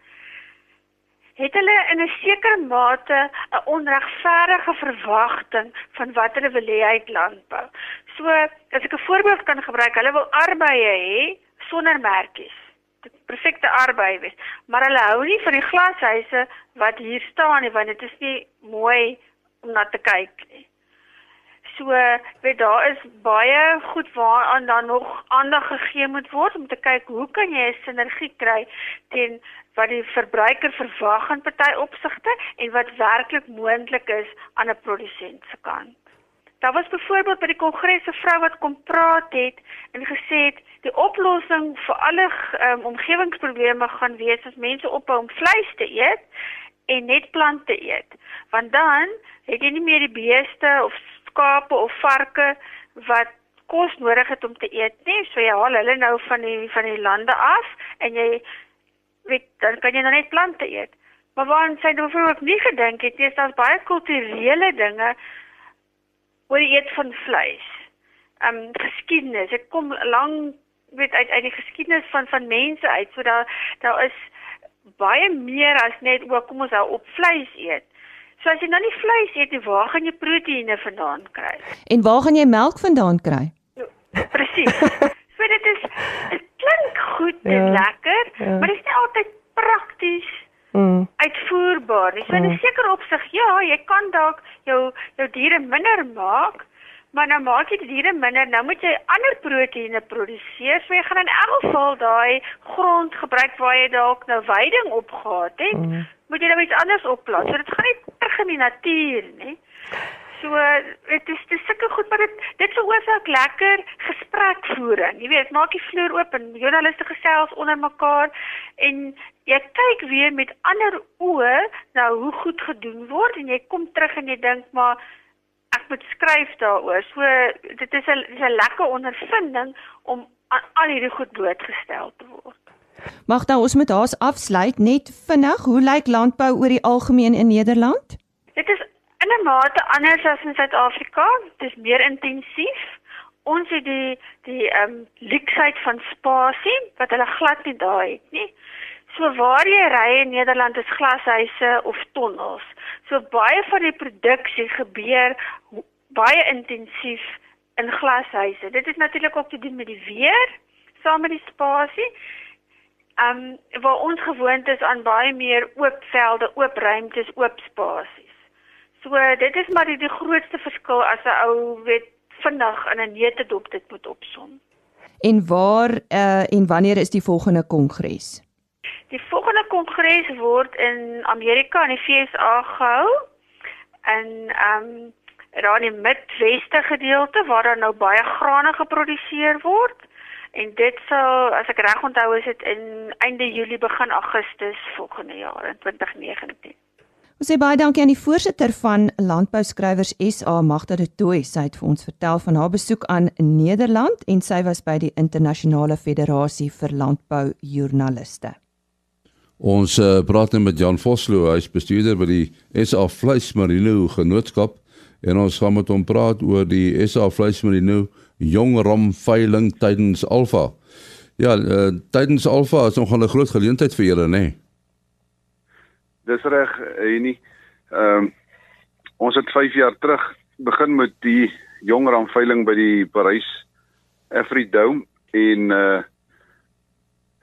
het 1.39 1.55
hulle 1.55 1.77
in 1.91 2.01
'n 2.03 2.13
sekere 2.23 2.57
mate 2.57 3.31
'n 3.51 3.63
onregverdige 3.65 4.75
verwagting 4.75 5.69
van 5.93 6.13
wat 6.13 6.35
hulle 6.35 6.51
wil 6.51 6.67
hê 6.67 6.81
uit 6.83 7.09
landbou. 7.09 7.67
So, 8.17 8.25
as 8.77 8.83
ek 8.87 8.93
'n 8.93 9.07
voorbeeld 9.07 9.43
kan 9.43 9.63
gebruik, 9.63 9.95
hulle 9.95 10.13
wil 10.13 10.29
arbeye 10.31 10.95
hê 11.09 11.39
sonder 11.69 12.01
merkies. 12.01 12.59
Perfekte 13.27 13.71
arbeye 13.71 14.19
wees, 14.19 14.37
maar 14.67 14.85
hulle 14.87 15.05
hou 15.11 15.25
nie 15.25 15.41
van 15.45 15.53
die 15.53 15.69
glashuise 15.71 16.47
wat 16.83 16.99
hier 16.99 17.21
staan 17.31 17.63
nie, 17.63 17.71
want 17.71 17.87
dit 17.87 18.03
is 18.03 18.17
nie 18.19 18.47
mooi 18.61 19.19
om 19.61 19.73
na 19.73 19.85
te 19.85 19.99
kyk 19.99 20.45
nie. 20.49 20.67
So, 21.77 21.95
weet 22.41 22.59
daar 22.59 22.91
is 22.91 22.99
baie 23.23 23.81
goed 23.81 24.13
waaraan 24.15 24.67
dan 24.67 24.87
nog 24.87 25.25
aandag 25.29 25.67
gegee 25.67 26.09
moet 26.09 26.31
word 26.31 26.55
om 26.55 26.67
te 26.67 26.77
kyk 26.77 27.07
hoe 27.07 27.31
kan 27.31 27.55
jy 27.55 27.69
'n 27.69 27.77
sinergie 27.85 28.33
kry 28.37 28.67
teen 29.15 29.41
wat 29.75 29.89
die 29.89 30.03
verbruiker 30.03 30.73
verwag 30.73 31.31
in 31.31 31.43
party 31.43 31.71
opsigte 31.85 32.39
en 32.57 32.71
wat 32.71 32.97
werklik 32.97 33.47
moontlik 33.47 34.09
is 34.09 34.31
aan 34.55 34.71
'n 34.71 34.81
produsent 34.83 35.45
se 35.51 35.57
kant. 35.61 36.08
Daar 36.59 36.73
was 36.73 36.89
byvoorbeeld 36.89 37.39
by 37.39 37.47
die 37.47 37.57
kongres 37.57 38.07
'n 38.07 38.21
vrou 38.23 38.39
wat 38.41 38.59
kom 38.59 38.83
praat 38.83 39.33
het 39.33 39.59
en 39.93 40.07
gesê 40.07 40.39
het 40.51 40.59
die 40.81 40.97
oplossing 40.97 41.79
vir 41.87 41.95
alle 41.95 42.31
um, 42.61 42.85
omgewingsprobleme 42.85 43.89
gaan 43.89 44.17
wees 44.17 44.47
as 44.47 44.55
mense 44.55 44.91
ophou 44.91 45.19
om 45.19 45.31
vleis 45.31 45.71
te 45.77 45.89
eet 45.91 46.23
en 46.87 47.05
net 47.05 47.31
plante 47.31 47.77
eet. 47.83 48.11
Want 48.51 48.73
dan 48.73 49.09
het 49.45 49.63
jy 49.63 49.71
nie 49.71 49.87
meer 49.87 49.99
die 49.99 50.17
beeste 50.21 50.81
of 50.85 50.95
skape 51.31 51.75
of 51.75 52.01
varke 52.01 52.57
wat 53.07 53.31
kos 53.67 53.97
nodig 53.97 54.29
het 54.29 54.45
om 54.45 54.57
te 54.57 54.75
eet 54.75 54.95
nie. 55.05 55.25
So 55.25 55.41
jy 55.41 55.55
haal 55.55 55.75
hulle 55.81 55.97
nou 55.97 56.15
van 56.27 56.41
die 56.41 56.71
van 56.71 56.85
die 56.85 57.01
lande 57.01 57.35
af 57.35 57.75
en 57.99 58.15
jy 58.15 58.43
weet 59.31 59.47
dan 59.59 59.79
kan 59.79 59.95
jy 59.95 60.03
nou 60.03 60.15
net 60.15 60.29
plante 60.29 60.67
eet. 60.67 60.95
Maar 61.35 61.47
waarom 61.47 61.79
sy 61.79 61.93
nou 61.93 62.07
byvoorbeeld 62.07 62.41
nie 62.41 62.61
gedink 62.61 63.03
het 63.03 63.19
nie, 63.19 63.27
is 63.27 63.35
daar 63.35 63.53
baie 63.55 63.79
kulturele 63.85 64.73
dinge 64.75 65.15
oor 66.49 66.63
die 66.63 66.73
eet 66.77 66.89
van 66.97 67.13
vleis. 67.25 67.67
Um, 68.47 68.69
geskiedenis, 68.73 69.51
dit 69.51 69.69
kom 69.75 69.93
lank 70.13 70.55
weet 70.97 71.13
uit 71.13 71.29
uit 71.29 71.43
die 71.43 71.53
geskiedenis 71.53 72.05
van 72.11 72.27
van 72.27 72.47
mense 72.47 72.89
uit. 72.89 73.09
So 73.15 73.23
daar 73.23 73.77
daar 73.81 74.05
is 74.05 74.17
baie 74.97 75.29
meer 75.35 75.77
as 75.85 75.97
net 76.01 76.25
o, 76.31 76.41
kom 76.49 76.65
ons 76.65 76.73
hou 76.73 76.87
op 76.97 77.07
vleis 77.19 77.51
eet. 77.57 77.85
So 78.43 78.51
as 78.53 78.63
jy 78.63 78.71
nou 78.71 78.81
nie 78.81 78.95
vleis 79.03 79.37
eet 79.37 79.55
nie, 79.55 79.63
waar 79.67 79.89
gaan 79.93 80.07
jy 80.07 80.15
proteïene 80.23 80.79
vandaan 80.85 81.25
kry? 81.37 81.57
En 81.93 82.05
waar 82.07 82.23
gaan 82.27 82.39
jy 82.39 82.47
melk 82.47 82.79
vandaan 82.79 83.19
kry? 83.29 83.49
Presies. 84.35 84.79
so 85.37 85.51
dit 85.55 85.73
is 85.75 85.83
dit 86.31 86.47
klink 86.63 87.03
goed 87.17 87.43
en 87.43 87.67
ja, 87.67 87.73
lekker, 87.75 88.31
ja. 88.39 88.55
maar 88.59 88.71
dit 88.73 88.79
is 88.79 88.87
nie 88.87 88.99
altyd 89.03 89.35
mm. 90.73 91.09
uitvoerbaar. 91.17 92.13
So 92.27 92.33
mm. 92.33 92.45
in 92.45 92.51
'n 92.51 92.59
sekere 92.59 92.93
opsig, 92.93 93.23
ja, 93.31 93.61
jy 93.61 93.79
kan 93.85 94.11
dalk 94.11 94.43
jou 94.65 94.93
jou 95.17 95.31
diere 95.31 95.59
minder 95.59 96.07
maak, 96.15 96.67
maar 97.11 97.27
nou 97.27 97.41
maak 97.41 97.71
jy 97.71 97.79
die 97.79 97.93
diere 97.95 98.13
minder, 98.13 98.47
nou 98.47 98.65
moet 98.65 98.81
jy 98.81 98.99
ander 99.07 99.35
proteïene 99.41 100.01
produseer. 100.01 100.83
So 100.87 100.95
jy 100.95 101.03
gaan 101.03 101.25
in 101.25 101.35
elk 101.47 101.61
geval 101.61 101.97
daai 101.97 102.43
grond 102.61 103.15
gebruik 103.15 103.57
waar 103.57 103.77
jy 103.77 103.89
dalk 103.89 104.27
nou 104.27 104.45
veiding 104.45 104.93
opgehad 104.93 105.53
het. 105.57 105.79
Mm 105.79 106.07
moet 106.29 106.45
jy 106.45 106.49
nou 106.53 106.61
iets 106.63 106.79
anders 106.83 107.05
opplaas. 107.09 107.49
So 107.49 107.57
dit 107.57 107.75
gaan 107.75 107.89
nie 107.89 107.97
terug 108.19 108.39
in 108.45 108.53
die 108.53 108.63
natuur 108.63 109.29
nie. 109.43 109.57
So 110.41 110.55
dit 111.09 111.29
is 111.35 111.45
dis 111.51 111.65
sulke 111.67 111.89
goed 111.95 112.09
maar 112.11 112.23
dit 112.23 112.35
dit 112.63 112.77
veroorsaak 112.79 113.27
lekker 113.27 113.85
gesprekvoering. 114.07 115.21
Jy 115.23 115.29
weet, 115.33 115.51
maak 115.57 115.73
die 115.75 115.83
vloer 115.91 116.15
oop 116.19 116.35
en 116.39 116.51
joernaliste 116.63 117.05
gesels 117.09 117.55
onder 117.55 117.79
mekaar 117.79 118.31
en 118.89 119.01
jy 119.51 119.61
kyk 119.81 120.05
weer 120.11 120.33
met 120.33 120.55
ander 120.73 121.01
oë 121.19 121.57
na 121.99 122.11
hoe 122.15 122.33
goed 122.43 122.61
gedoen 122.71 123.09
word 123.13 123.41
en 123.41 123.51
jy 123.55 123.61
kom 123.73 123.89
terug 123.97 124.17
en 124.21 124.31
jy 124.31 124.39
dink 124.45 124.67
maar 124.77 125.01
ek 125.77 125.85
moet 125.91 126.05
skryf 126.15 126.55
daaroor. 126.63 127.05
So 127.15 127.23
dit 127.83 127.95
is 128.01 128.07
'n 128.07 128.25
dis 128.31 128.41
'n 128.41 128.59
lekker 128.63 128.87
ondervinding 128.87 129.77
om 130.03 130.27
aan 130.49 130.65
al 130.73 130.89
hierdie 130.95 131.17
goed 131.17 131.31
blootgestel 131.31 132.13
te 132.17 132.25
word. 132.29 132.57
Magda, 133.27 133.59
ons 133.59 133.75
moet 133.75 133.89
haas 133.89 134.19
afsluit 134.19 134.79
net 134.79 135.11
vinnig. 135.27 135.65
Hoe 135.65 135.81
lyk 135.81 136.07
landbou 136.07 136.53
oor 136.57 136.69
die 136.69 136.83
algemeen 136.83 137.35
in 137.35 137.47
Nederland? 137.47 138.17
Dit 138.55 138.69
is 138.69 138.83
'n 139.31 139.43
mate 139.45 139.81
anders 139.97 140.25
as 140.25 140.43
in 140.45 140.55
Suid-Afrika. 140.55 141.27
Dit 141.59 141.71
is 141.71 141.77
meer 141.77 142.01
intensief. 142.01 142.81
Ons 143.43 143.69
het 143.69 143.85
die 143.85 144.19
die 144.43 144.71
ehm 144.71 144.91
um, 144.91 145.07
luksheid 145.19 145.79
van 145.79 146.01
spasie 146.11 146.81
wat 146.97 147.11
hulle 147.11 147.27
glad 147.27 147.65
nie 147.65 147.77
daai 147.77 148.11
het 148.13 148.31
nie. 148.31 148.55
So 149.17 149.35
waar 149.35 149.67
jy 149.69 149.85
ry 149.95 150.21
in 150.21 150.31
Nederland 150.31 150.77
is 150.77 150.97
glashuise 150.99 151.81
of 151.85 151.97
tonnels. 152.13 152.67
So 153.09 153.21
baie 153.21 153.63
van 153.69 153.83
die 153.83 153.97
produksie 154.03 154.69
gebeur 154.69 155.37
baie 156.09 156.45
intensief 156.51 157.25
in 157.75 157.93
glashuise. 157.93 158.71
Dit 158.71 158.87
is 158.87 158.97
natuurlik 158.97 159.37
ook 159.37 159.49
te 159.49 159.59
doen 159.59 159.75
met 159.75 159.87
die 159.87 160.03
weer 160.07 160.49
saam 161.03 161.21
met 161.21 161.31
die 161.31 161.43
spasie 161.47 162.13
um 163.27 163.59
waar 163.81 164.01
ons 164.01 164.21
gewoond 164.23 164.69
is 164.69 164.81
aan 164.81 165.03
baie 165.03 165.33
meer 165.35 165.71
oop 165.75 166.05
velde, 166.11 166.51
oop 166.55 166.77
ruimtes, 166.77 167.31
oop 167.35 167.61
spasies. 167.67 168.28
So 169.09 169.37
dit 169.39 169.57
is 169.57 169.69
maar 169.69 169.85
die, 169.85 169.99
die 169.99 170.09
grootste 170.09 170.59
verskil 170.59 171.05
as 171.05 171.23
'n 171.25 171.37
ou 171.49 171.83
weet 171.85 172.09
vinnig 172.45 172.79
in 172.93 173.01
'n 173.01 173.13
neutedop 173.13 173.71
dit 173.71 173.85
moet 173.91 174.07
opsom. 174.07 174.61
En 175.21 175.47
waar 175.47 175.91
uh 176.09 176.45
en 176.57 176.67
wanneer 176.67 176.97
is 176.97 177.11
die 177.11 177.23
volgende 177.23 177.67
kongres? 177.67 178.43
Die 179.09 179.23
volgende 179.31 179.65
kongres 179.69 180.29
word 180.37 180.75
in 180.77 181.21
Amerika 181.23 181.83
in 181.83 181.89
die 181.89 182.05
FSA 182.05 182.63
gehou. 182.63 183.09
En 184.03 184.27
um 184.73 185.13
daar 185.51 185.81
in 185.81 185.93
die 185.93 186.01
Midweste 186.01 186.83
gedeelte 186.83 187.45
waar 187.47 187.63
daar 187.63 187.79
nou 187.79 187.95
baie 187.95 188.25
grane 188.25 188.73
geproduseer 188.73 189.59
word 189.63 189.99
en 190.51 190.75
dit 190.75 190.99
sal 191.09 191.55
as 191.55 191.67
ek 191.67 191.79
reg 191.79 192.03
onthou 192.03 192.37
is 192.37 192.45
dit 192.45 192.63
in 192.63 193.15
einde 193.19 193.53
Julie 193.53 193.79
begin 193.79 194.11
Augustus 194.11 194.79
volgende 194.97 195.37
jaar 195.37 195.69
in 195.69 195.79
2019. 195.79 196.75
Ons 197.39 197.53
sê 197.53 197.55
baie 197.55 197.79
dankie 197.79 198.03
aan 198.03 198.11
die 198.11 198.19
voorsitter 198.19 198.73
van 198.75 199.05
Landbouskrywers 199.23 200.11
SA 200.19 200.57
Magda 200.67 200.97
de 200.99 201.05
Tooy. 201.07 201.45
Sy 201.47 201.69
het 201.69 201.77
vir 201.79 201.87
ons 201.93 202.03
vertel 202.03 202.41
van 202.43 202.59
haar 202.59 202.73
besoek 202.73 203.07
aan 203.15 203.29
Nederland 203.39 204.25
en 204.27 204.43
sy 204.43 204.59
was 204.67 204.83
by 204.83 204.97
die 205.05 205.13
Internasionale 205.15 205.95
Federasie 205.95 206.67
vir 206.81 206.97
Landbou 206.99 207.53
Joernaliste. 207.63 208.57
Ons 209.63 210.01
uh, 210.03 210.19
praat 210.27 210.59
nou 210.59 210.65
met 210.67 210.83
Jan 210.83 210.99
Vosloo, 210.99 211.47
hy 211.53 211.63
is 211.63 211.71
bestuurder 211.71 212.19
by 212.19 212.27
die 212.27 212.43
SA 212.83 213.07
Vleismarino 213.07 214.09
Genootskap 214.19 214.81
en 215.23 215.39
ons 215.39 215.63
gaan 215.63 215.79
met 215.79 215.95
hom 215.95 216.03
praat 216.11 216.43
oor 216.43 216.67
die 216.67 216.91
SA 217.07 217.31
Vleismarino 217.31 218.09
jong 218.43 218.81
ram 218.83 219.13
veiling 219.15 219.71
tydens 219.79 220.27
Alfa. 220.27 220.73
Ja, 221.39 221.55
uh, 221.55 221.93
tydens 222.11 222.51
Alfa 222.51 222.89
is 222.91 222.99
nog 222.99 223.15
'n 223.15 223.31
groot 223.31 223.51
geleentheid 223.55 223.95
vir 223.95 224.07
julle, 224.07 224.27
nê? 224.27 224.49
Nee. 224.51 224.57
Dis 226.29 226.43
reg, 226.45 226.73
Enie. 227.01 227.39
Ehm 227.91 228.27
um, 228.27 228.35
ons 229.17 229.35
het 229.35 229.49
5 229.51 229.75
jaar 229.75 229.95
terug 229.99 230.23
begin 230.57 230.95
met 230.95 231.15
die 231.25 231.49
jongram 231.81 232.29
veiling 232.29 232.67
by 232.69 232.75
die 232.77 233.07
Parys 233.07 233.47
Afridome 234.29 235.07
en 235.33 235.73
uh 235.75 236.03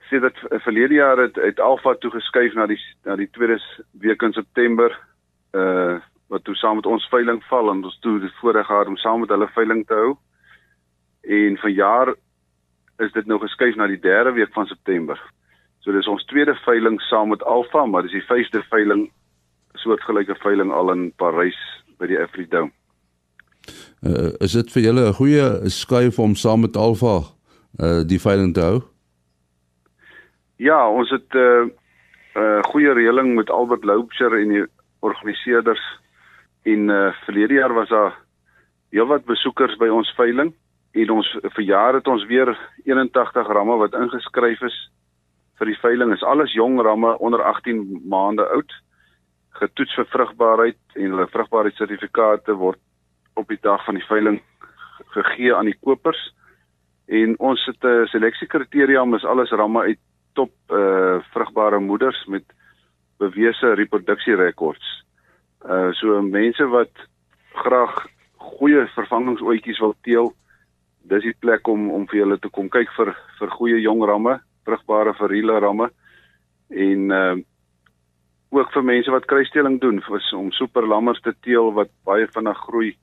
sê 0.06 0.20
dat 0.22 0.38
verlede 0.62 0.94
jaar 0.94 1.18
het, 1.18 1.34
het 1.42 1.60
Alfa 1.60 1.96
toe 1.98 2.12
geskuif 2.14 2.54
na 2.54 2.68
die 2.70 2.78
na 3.04 3.16
die 3.18 3.28
tweede 3.34 3.58
week 4.06 4.22
in 4.22 4.32
September 4.32 4.94
uh 5.52 5.98
wat 6.30 6.44
toe 6.44 6.54
saam 6.54 6.78
met 6.78 6.86
ons 6.86 7.10
veiling 7.10 7.42
val 7.50 7.72
en 7.72 7.82
ons 7.82 7.98
toe 8.06 8.20
die 8.22 8.34
voorreg 8.38 8.70
gehad 8.70 8.86
om 8.86 8.96
saam 9.02 9.20
met 9.20 9.34
hulle 9.34 9.50
veiling 9.58 9.82
te 9.86 9.98
hou. 9.98 10.14
En 11.22 11.58
vanjaar 11.58 12.14
is 13.02 13.12
dit 13.18 13.26
nou 13.26 13.42
geskuif 13.42 13.74
na 13.74 13.90
die 13.90 14.00
derde 14.00 14.32
week 14.38 14.54
van 14.54 14.66
September. 14.66 15.18
So 15.86 15.94
dis 15.94 16.08
ons 16.10 16.24
tweede 16.26 16.50
veiling 16.64 16.96
saam 17.06 17.28
met 17.30 17.44
Alfa, 17.46 17.84
maar 17.86 18.02
dis 18.02 18.16
die 18.16 18.26
vyfde 18.26 18.58
veiling 18.72 19.04
soortgelyke 19.78 20.34
veiling 20.42 20.72
al 20.74 20.90
in 20.90 21.04
Parys 21.14 21.58
by 22.00 22.08
die 22.10 22.18
Afridome. 22.18 22.72
Uh, 24.02 24.32
is 24.42 24.56
dit 24.58 24.72
vir 24.74 24.82
julle 24.82 25.04
'n 25.06 25.14
goeie 25.14 25.44
skuif 25.70 26.18
om 26.18 26.34
saam 26.34 26.66
met 26.66 26.76
Alfa 26.76 27.14
uh 27.78 28.02
die 28.02 28.18
veiling 28.18 28.50
te 28.54 28.64
hou? 28.66 28.80
Ja, 30.58 30.90
ons 30.90 31.10
het 31.10 31.30
'n 31.34 31.38
uh, 31.38 31.70
uh, 32.34 32.62
goeie 32.72 32.92
reëling 32.92 33.34
met 33.34 33.50
Albert 33.50 33.84
Loubser 33.84 34.34
en 34.42 34.48
die 34.48 34.64
organiseerders 35.00 35.84
en 36.64 36.90
uh, 36.90 37.14
verlede 37.24 37.54
jaar 37.54 37.74
was 37.74 37.88
daar 37.88 38.18
heelwat 38.90 39.24
besoekers 39.24 39.76
by 39.76 39.86
ons 39.86 40.10
veiling 40.18 40.54
en 40.92 41.10
ons 41.10 41.38
verjaar 41.42 41.94
het 41.94 42.08
ons 42.08 42.26
weer 42.26 42.58
81 42.84 43.46
ramme 43.46 43.76
wat 43.76 43.94
ingeskryf 43.94 44.60
is 44.62 44.90
vir 45.58 45.66
die 45.66 45.80
veiling 45.80 46.12
is 46.12 46.22
alles 46.22 46.52
jong 46.52 46.80
ramme 46.80 47.18
onder 47.18 47.42
18 47.42 48.02
maande 48.08 48.44
oud 48.56 48.72
getoets 49.60 49.94
vir 49.94 50.08
vrugbaarheid 50.12 50.96
en 50.96 51.14
hulle 51.14 51.28
vrugbaarheidssertifikate 51.32 52.56
word 52.60 52.80
op 53.34 53.48
die 53.48 53.60
dag 53.62 53.84
van 53.84 53.94
die 53.94 54.08
veiling 54.08 54.40
gegee 55.14 55.54
aan 55.54 55.70
die 55.70 55.78
kopers 55.80 56.20
en 57.06 57.38
ons 57.38 57.64
het 57.66 57.82
'n 57.84 58.02
uh, 58.02 58.06
seleksiekriteria 58.06 59.02
is 59.14 59.24
alles 59.24 59.50
ramme 59.50 59.80
uit 59.82 59.98
top 60.34 60.52
uh 60.70 61.20
vrugbare 61.32 61.80
moeders 61.80 62.24
met 62.26 62.44
bewese 63.18 63.74
reproduksierekords. 63.74 65.04
Uh 65.64 65.92
so 65.92 66.22
mense 66.22 66.66
wat 66.68 66.92
graag 67.54 68.06
goeie 68.36 68.86
vervangingsoetjies 68.94 69.78
wil 69.78 69.94
teel, 70.02 70.34
dis 71.02 71.22
die 71.22 71.36
plek 71.40 71.68
om 71.68 71.90
om 71.90 72.06
vir 72.10 72.18
julle 72.18 72.38
te 72.38 72.48
kom 72.48 72.68
kyk 72.68 72.92
vir 72.98 73.14
vir 73.38 73.54
goeie 73.58 73.80
jong 73.80 74.04
ramme, 74.04 74.40
vrugbare 74.66 75.14
viriele 75.14 75.60
ramme 75.62 75.90
en 76.70 77.10
uh 77.10 77.36
ook 78.56 78.70
vir 78.72 78.84
mense 78.86 79.10
wat 79.10 79.26
kruisteling 79.26 79.80
doen 79.82 79.98
vir 80.06 80.22
om 80.38 80.52
super 80.54 80.86
lammers 80.86 81.20
te 81.20 81.34
teel 81.42 81.72
wat 81.74 81.90
baie 82.04 82.28
vinnig 82.34 82.58
groei 82.68 82.96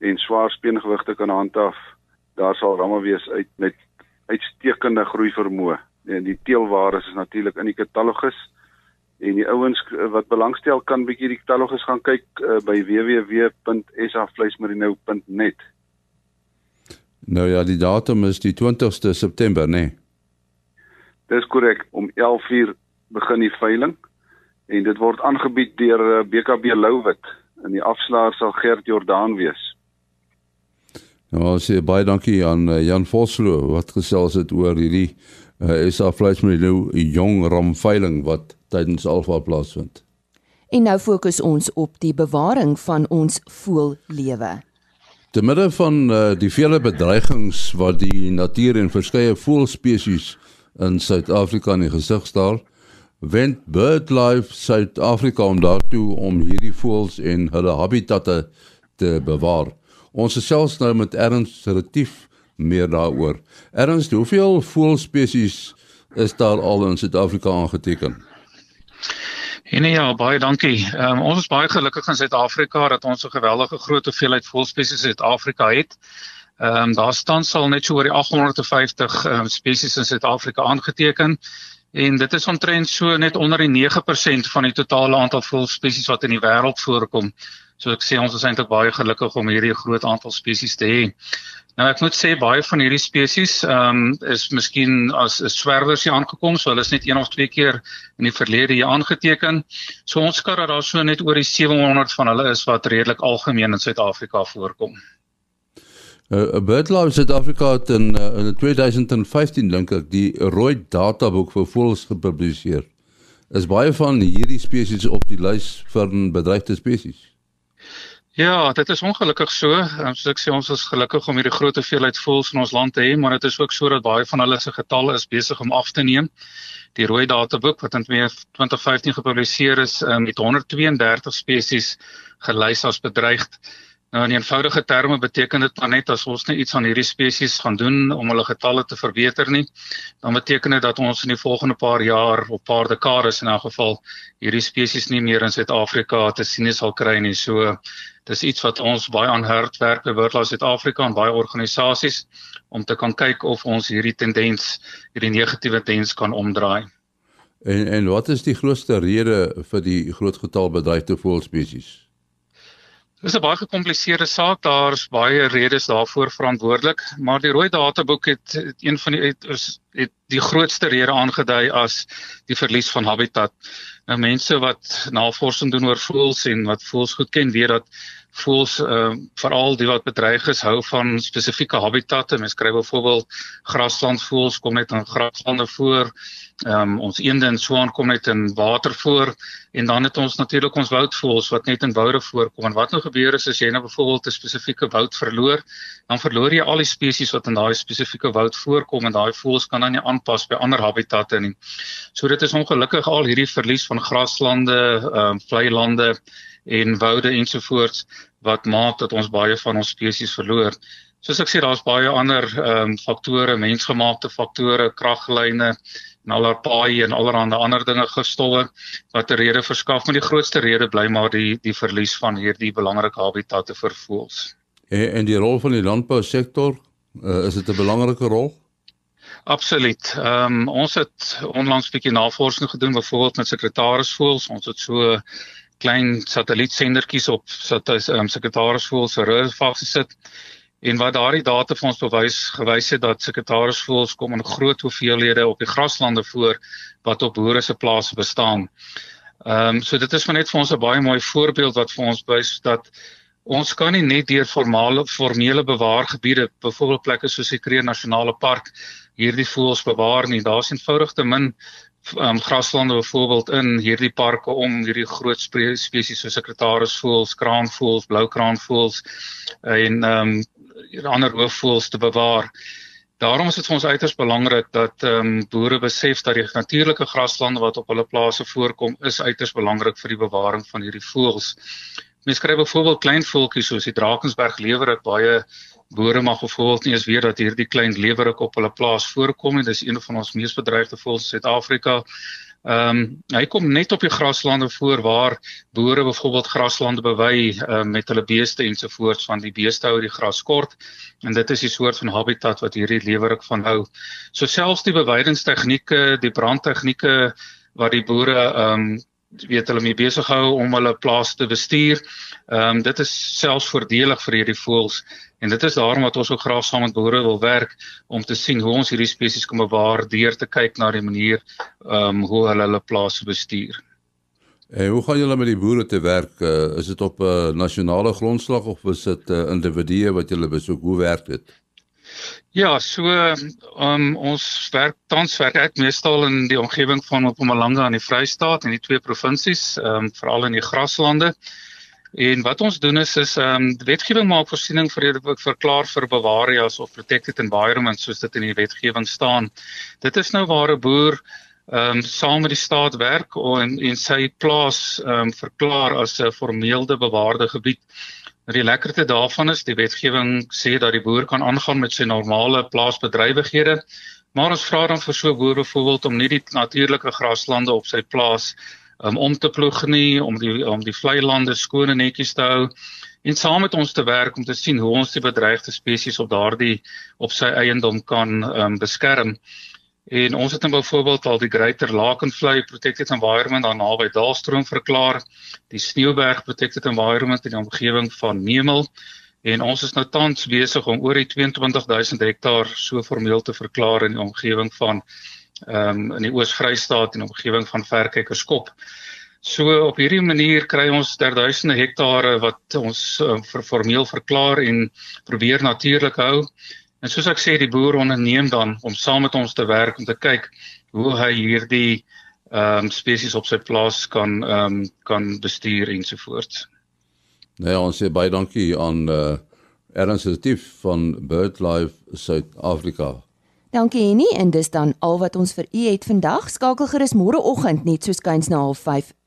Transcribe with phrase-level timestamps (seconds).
[0.00, 1.76] en swaar speengewigte kan handhaaf.
[2.36, 3.74] Daar sal ramme wees uit met
[4.26, 5.78] uitstekende groei vermoë.
[6.06, 8.52] En die teelware is natuurlik in die katalogus
[9.20, 15.54] en die ouens wat belangstel kan bietjie die katalogus gaan kyk uh, by www.safluismerino.net.
[17.30, 19.76] Nou ja, die datum is die 20ste September, né?
[19.76, 19.90] Nee.
[21.30, 22.74] Dis korrek, om 11:00
[23.14, 23.96] begin die veiling
[24.66, 29.62] en dit word aangebied deur BKB eh, Louwit en die afslaer sal Gert Jordaan wees.
[31.30, 35.14] Nou, sê baie dankie aan eh, Jan Vosloo wat gesels het oor hierdie
[35.62, 40.02] uh, is daar vleismerino jong ram veiling wat tydens Alfa plaasvind.
[40.70, 44.52] En nou fokus ons op die bewaring van ons voëllewe.
[45.30, 50.32] Te midde van uh, die vele bedreigings wat die natuur en verskeie voëlspesies
[50.78, 52.60] in Suid-Afrika in die gesig staar,
[53.20, 58.48] wend BirdLife Suid-Afrika om daartoe om hierdie voëls en hulle habitatte
[58.96, 59.72] te bewaar.
[60.12, 63.40] Ons gesels nou met Ernst Retief meer daaroor.
[63.72, 65.74] Ernst, hoeveel voëlspesies
[66.14, 68.16] is daar al in Suid-Afrika aangeteken?
[69.70, 70.82] En ja, baie dankie.
[70.96, 74.98] Um, ons is baie gelukkig in Suid-Afrika dat ons 'n geweldige groot hoeveelheid voëlspesies in
[74.98, 75.98] Suid-Afrika het.
[76.60, 80.62] Ehm um, daar staan sal net so oor die 850 um, ehm, spesies in Suid-Afrika
[80.62, 81.38] aangeteken
[81.92, 86.26] en dit is omtrent so net onder die 9% van die totale aantal voëlspesies wat
[86.28, 87.30] in die wêreld voorkom.
[87.80, 91.06] So ek sê ons is eintlik baie gelukkig om hierdie groot aantal spesies te hê.
[91.80, 94.02] Nou ek moet sê baie van hierdie spesies ehm um,
[94.34, 97.80] is miskien as 'n swerwers hier aangekom, so hulle is net een of twee keer
[98.18, 99.62] in die verlede hier aangeteken.
[100.04, 103.24] So ons skat dat daar so net oor die 700 van hulle is wat redelik
[103.30, 105.00] algemeen in Suid-Afrika voorkom.
[106.30, 112.04] Uh, BirdLife Suid-Afrika het in uh, in 2015 dink ek die rooi databoek vir voëls
[112.06, 112.84] gepubliseer.
[113.50, 117.18] Is baie van hierdie spesies op die lys van bedreigde spesies?
[118.38, 119.74] Ja, dit is ongelukkig so.
[119.74, 122.94] Um, soos ek sê, ons is gelukkig om hierdie groot hoeveelheid voëls in ons land
[122.94, 125.58] te hê, maar dit is ook so dat baie van hulle se getalle is besig
[125.66, 126.30] om af te neem.
[126.94, 131.96] Die rooi databoek wat in 2015 gepubliseer is, um, het 132 spesies
[132.46, 133.58] gelys as bedreigd.
[134.10, 137.76] Nou in eenvoudige terme beteken dit net as ons net iets aan hierdie spesies gaan
[137.78, 139.62] doen om hulle getalle te verbeter nie,
[140.18, 143.68] dan beteken dit dat ons in die volgende paar jaar of paar dekades in elk
[143.68, 144.00] geval
[144.42, 147.36] hierdie spesies nie meer in Suid-Afrika te sien sal kry nie.
[147.38, 147.76] So
[148.26, 152.24] dis iets wat ons baie aan hard werk by BirdLife Suid-Afrika en baie organisasies
[152.74, 154.80] om te kan kyk of ons hierdie tendens,
[155.14, 156.90] hierdie negatiewe tendens kan omdraai.
[157.62, 162.09] En en wat is die grootste rede vir die groot getal bedreigde voëlspesies?
[163.20, 164.62] Dit is 'n baie gekompliseerde saak.
[164.64, 169.44] Daar's baie redes daarvoor verantwoordelik, maar die rooi databoek het, het een van die het,
[169.92, 172.06] het die grootste rede aangedui as
[172.46, 173.52] die verlies van habitat.
[174.06, 177.86] Nou mense wat navorsing doen oor voëls en wat voëls goed ken, weet dat
[178.32, 182.38] voels ehm uh, veral die wat bedreig is hou van spesifieke habitatte.
[182.38, 183.26] Mens kry byvoorbeeld
[183.72, 186.12] graslandvoëls kom net in graslande voor.
[186.66, 189.34] Ehm um, ons eende en swaan kom net in water voor
[189.72, 192.64] en dan het ons natuurlik ons woudvoëls wat net in woude voorkom.
[192.64, 195.62] En wat nou gebeur is as jy nou byvoorbeeld 'n spesifieke woud verloor,
[196.08, 199.66] dan verloor jy al die spesies wat in daai spesifieke woud voorkom en daai voëls
[199.66, 201.54] kan dan nie aanpas by ander habitatte nie.
[202.12, 206.16] So dit is ongelukkig al hierdie verlies van graslande, ehm um, vlei lande
[206.64, 208.06] en woude ensovoorts
[208.40, 210.76] wat maak dat ons baie van ons spesies verloor.
[211.20, 215.74] Soos ek sê daar's baie ander ehm um, faktore, mensgemaakte faktore, kraglyne
[216.24, 218.68] en allerlei paai en allerlei ander dinge gestowwe
[219.12, 222.72] wat 'n rede verskaf, maar die grootste rede bly maar die die verlies van hierdie
[222.72, 224.54] belangrike habitatte vir voëls.
[224.88, 226.78] En, en die rol van die landbousektor,
[227.22, 228.54] uh, is dit 'n belangrike rol?
[229.44, 230.14] Absoluut.
[230.16, 234.48] Ehm um, ons het onlangs 'n bietjie navorsing gedoen byvoorbeeld met sekretarisvoëls.
[234.48, 235.20] Ons het so
[235.80, 240.16] klein satellietsendertjies op sit as ehm um, sekretarisvoëls se rugvag gesit.
[240.80, 245.46] En wat daardie data vir ons bewys gewys het dat sekretarisvoëls kom in groot hoeveelhede
[245.46, 246.60] op die graslande voor
[247.04, 248.68] wat op boere se plase bestaan.
[249.44, 252.04] Ehm um, so dit is maar net vir ons 'n baie mooi voorbeeld wat vir
[252.06, 252.90] ons wys dat
[253.44, 258.70] ons kan nie net deur formale formele bewaargebiede, byvoorbeeld plekke soos die Kruger Nasionale Park,
[259.20, 260.42] hierdie voëls bewaar nie.
[260.44, 261.50] Daar's eenvoudig te min
[262.16, 269.02] um, graslande byvoorbeeld in hierdie parke om hierdie groot spesies soos sekretarisvoëls, kraanvoëls, bloukraanvoëls
[269.62, 270.40] en ehm um,
[271.06, 272.48] ander hoofvoëls te bewaar.
[273.20, 277.06] Daarom is dit vir ons uiters belangrik dat ehm um, boere besef dat die natuurlike
[277.06, 281.54] graslande wat op hulle plase voorkom is uiters belangrik vir die bewaring van hierdie voëls.
[282.28, 285.40] Mens kry byvoorbeeld klein voeltjies soos die Drakensberg lewerik baie
[285.96, 289.66] boere mag byvoorbeeld nie eens weet dat hierdie klein lewerik op hulle plaas voorkom en
[289.66, 292.02] dis een van ons mees bedreigde voëls in Suid-Afrika.
[292.68, 295.38] Ehm um, hy kom net op die graslande voor waar
[295.72, 300.42] boere byvoorbeeld graslande bewy uh, met hulle beeste ensovoorts van die beeste hou die gras
[300.42, 300.76] kort
[301.24, 303.86] en dit is die soort van habitat wat hierdie lewerik van hou.
[304.32, 307.32] So selfs die bewydingstegnieke, die brandtegnieke
[307.80, 308.98] wat die boere ehm um,
[309.48, 312.02] weet hulle mee besig hou om hulle plaas te bestuur.
[312.50, 315.02] Ehm um, dit is selfs voordelig vir hierdie voëls
[315.40, 318.36] En dit is daarom wat ons ook graag saam met boere wil werk om te
[318.36, 322.26] sien hoe ons hierdie spesies kan bewaar deur te kyk na die manier ehm um,
[322.28, 323.78] hoe hulle hulle plase bestuur.
[324.70, 326.34] En hoe gaan julle met die boere te werk?
[326.40, 330.48] Uh, is dit op 'n uh, nasionale grondslag of is dit uh, individue wat julle
[330.48, 330.82] besoek?
[330.82, 331.42] Hoe werk dit?
[332.52, 334.44] Ja, so um, ons
[334.74, 338.82] werk tans werk ek meestal in die omgewing van Mpumalanga in die Vrystaat en die
[338.82, 341.30] twee provinsies, ehm um, veral in die graslande.
[342.18, 346.08] En wat ons doen is is ehm um, wetgewing maak voorsiening vir dit verklaar vir
[346.10, 349.50] bewarias of protected environments soos dit in die wetgewing staan.
[350.02, 351.20] Dit is nou waar 'n boer
[351.70, 356.18] ehm um, saam met die staat werk en en sy plaas ehm um, verklaar as
[356.18, 357.78] 'n formeelde bewaarde gebied.
[358.50, 362.64] Die lekkerte daarvan is die wetgewing sê dat die boer kan aangaan met sy normale
[362.72, 363.76] plaasbedrywighede,
[364.34, 367.86] maar ons vra dan vir so 'n boer byvoorbeeld om nie die natuurlike graslande op
[367.86, 368.54] sy plaas
[369.04, 372.42] um, om te ploeg nie, om die om die vlei lande skoon en netjies te
[372.42, 372.68] hou
[373.22, 376.30] en saam met ons te werk om te sien hoe ons die bedreigde spesies op
[376.30, 376.82] daardie
[377.18, 379.36] op sy eiendom kan um, beskerm.
[380.10, 385.22] En ons het dan byvoorbeeld al die Greater Lakenvlei Protected Environment daar naby Daalstroom verklaar,
[385.70, 388.88] die Sneeuberg Protected Environment in die omgewing van Nemel
[389.42, 394.04] en ons is nou tans besig om oor die 22000 hektaar so formeel te verklaar
[394.08, 395.04] in die omgewing van
[395.68, 398.70] ehm um, in die Oos-Vrystaat en omgewing van Verkykerskop.
[399.40, 404.60] So op hierdie manier kry ons ter duisende hektare wat ons uh, vir formeel verklaar
[404.64, 404.86] en
[405.28, 406.46] probeer natuurlik hou.
[407.00, 410.04] En soos ek sê, die boer onderneem dan om saam met ons te werk om
[410.08, 410.50] te kyk
[410.96, 411.92] hoe hy hierdie
[412.50, 416.66] ehm um, spesies op sy plaas kan ehm um, kan bestuur ensovoorts.
[417.62, 419.38] Nee, ons sê baie dankie aan eh uh,
[419.92, 423.14] Ernst Retief van BirdLife Suid-Afrika.
[423.70, 426.50] Dankie Henny en dis dan al wat ons vir u het vandag.
[426.50, 429.19] Skakel gerus môreoggend net so skuins na 05:30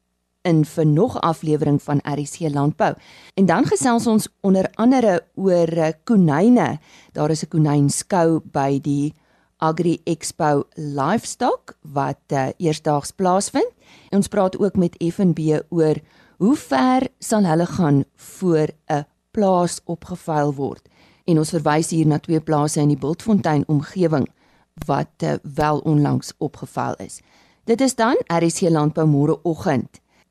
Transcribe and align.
in 0.44 0.66
vir 0.66 0.86
nog 0.86 1.18
aflewering 1.22 1.82
van 1.82 2.02
RC 2.04 2.50
Landbou. 2.54 2.94
En 3.34 3.46
dan 3.46 3.66
gesels 3.66 4.08
ons 4.08 4.28
onder 4.42 4.70
andere 4.76 5.24
oor 5.36 5.68
eh, 5.68 5.94
konyne. 6.04 6.80
Daar 7.12 7.30
is 7.30 7.44
'n 7.44 7.48
konynskou 7.48 8.40
by 8.52 8.80
die 8.82 9.14
Agri 9.58 10.02
Expo 10.04 10.64
Livestock 10.76 11.78
wat 11.82 12.20
uh, 12.32 12.48
eersdaags 12.58 13.12
plaasvind. 13.12 13.72
En 14.10 14.18
ons 14.18 14.28
praat 14.28 14.58
ook 14.60 14.76
met 14.76 14.96
FNB 15.00 15.60
oor 15.70 15.96
hoe 16.38 16.56
ver 16.56 17.08
sal 17.20 17.46
hulle 17.46 17.66
gaan 17.66 18.04
voor 18.16 18.68
'n 18.88 19.06
plaas 19.32 19.82
opgevuil 19.86 20.54
word 20.54 20.90
en 21.24 21.38
ons 21.38 21.54
verwys 21.56 21.90
hier 21.90 22.08
na 22.08 22.20
twee 22.20 22.42
plase 22.44 22.82
in 22.82 22.92
die 22.92 23.00
Bultfontein 23.00 23.64
omgewing 23.72 24.28
wat 24.88 25.24
uh, 25.24 25.38
wel 25.56 25.80
onlangs 25.88 26.34
opgeval 26.38 26.96
is. 27.04 27.22
Dit 27.64 27.82
is 27.82 27.96
dan 27.96 28.18
RC 28.28 28.70
Landbou 28.70 29.06
môreoggend. 29.08 30.03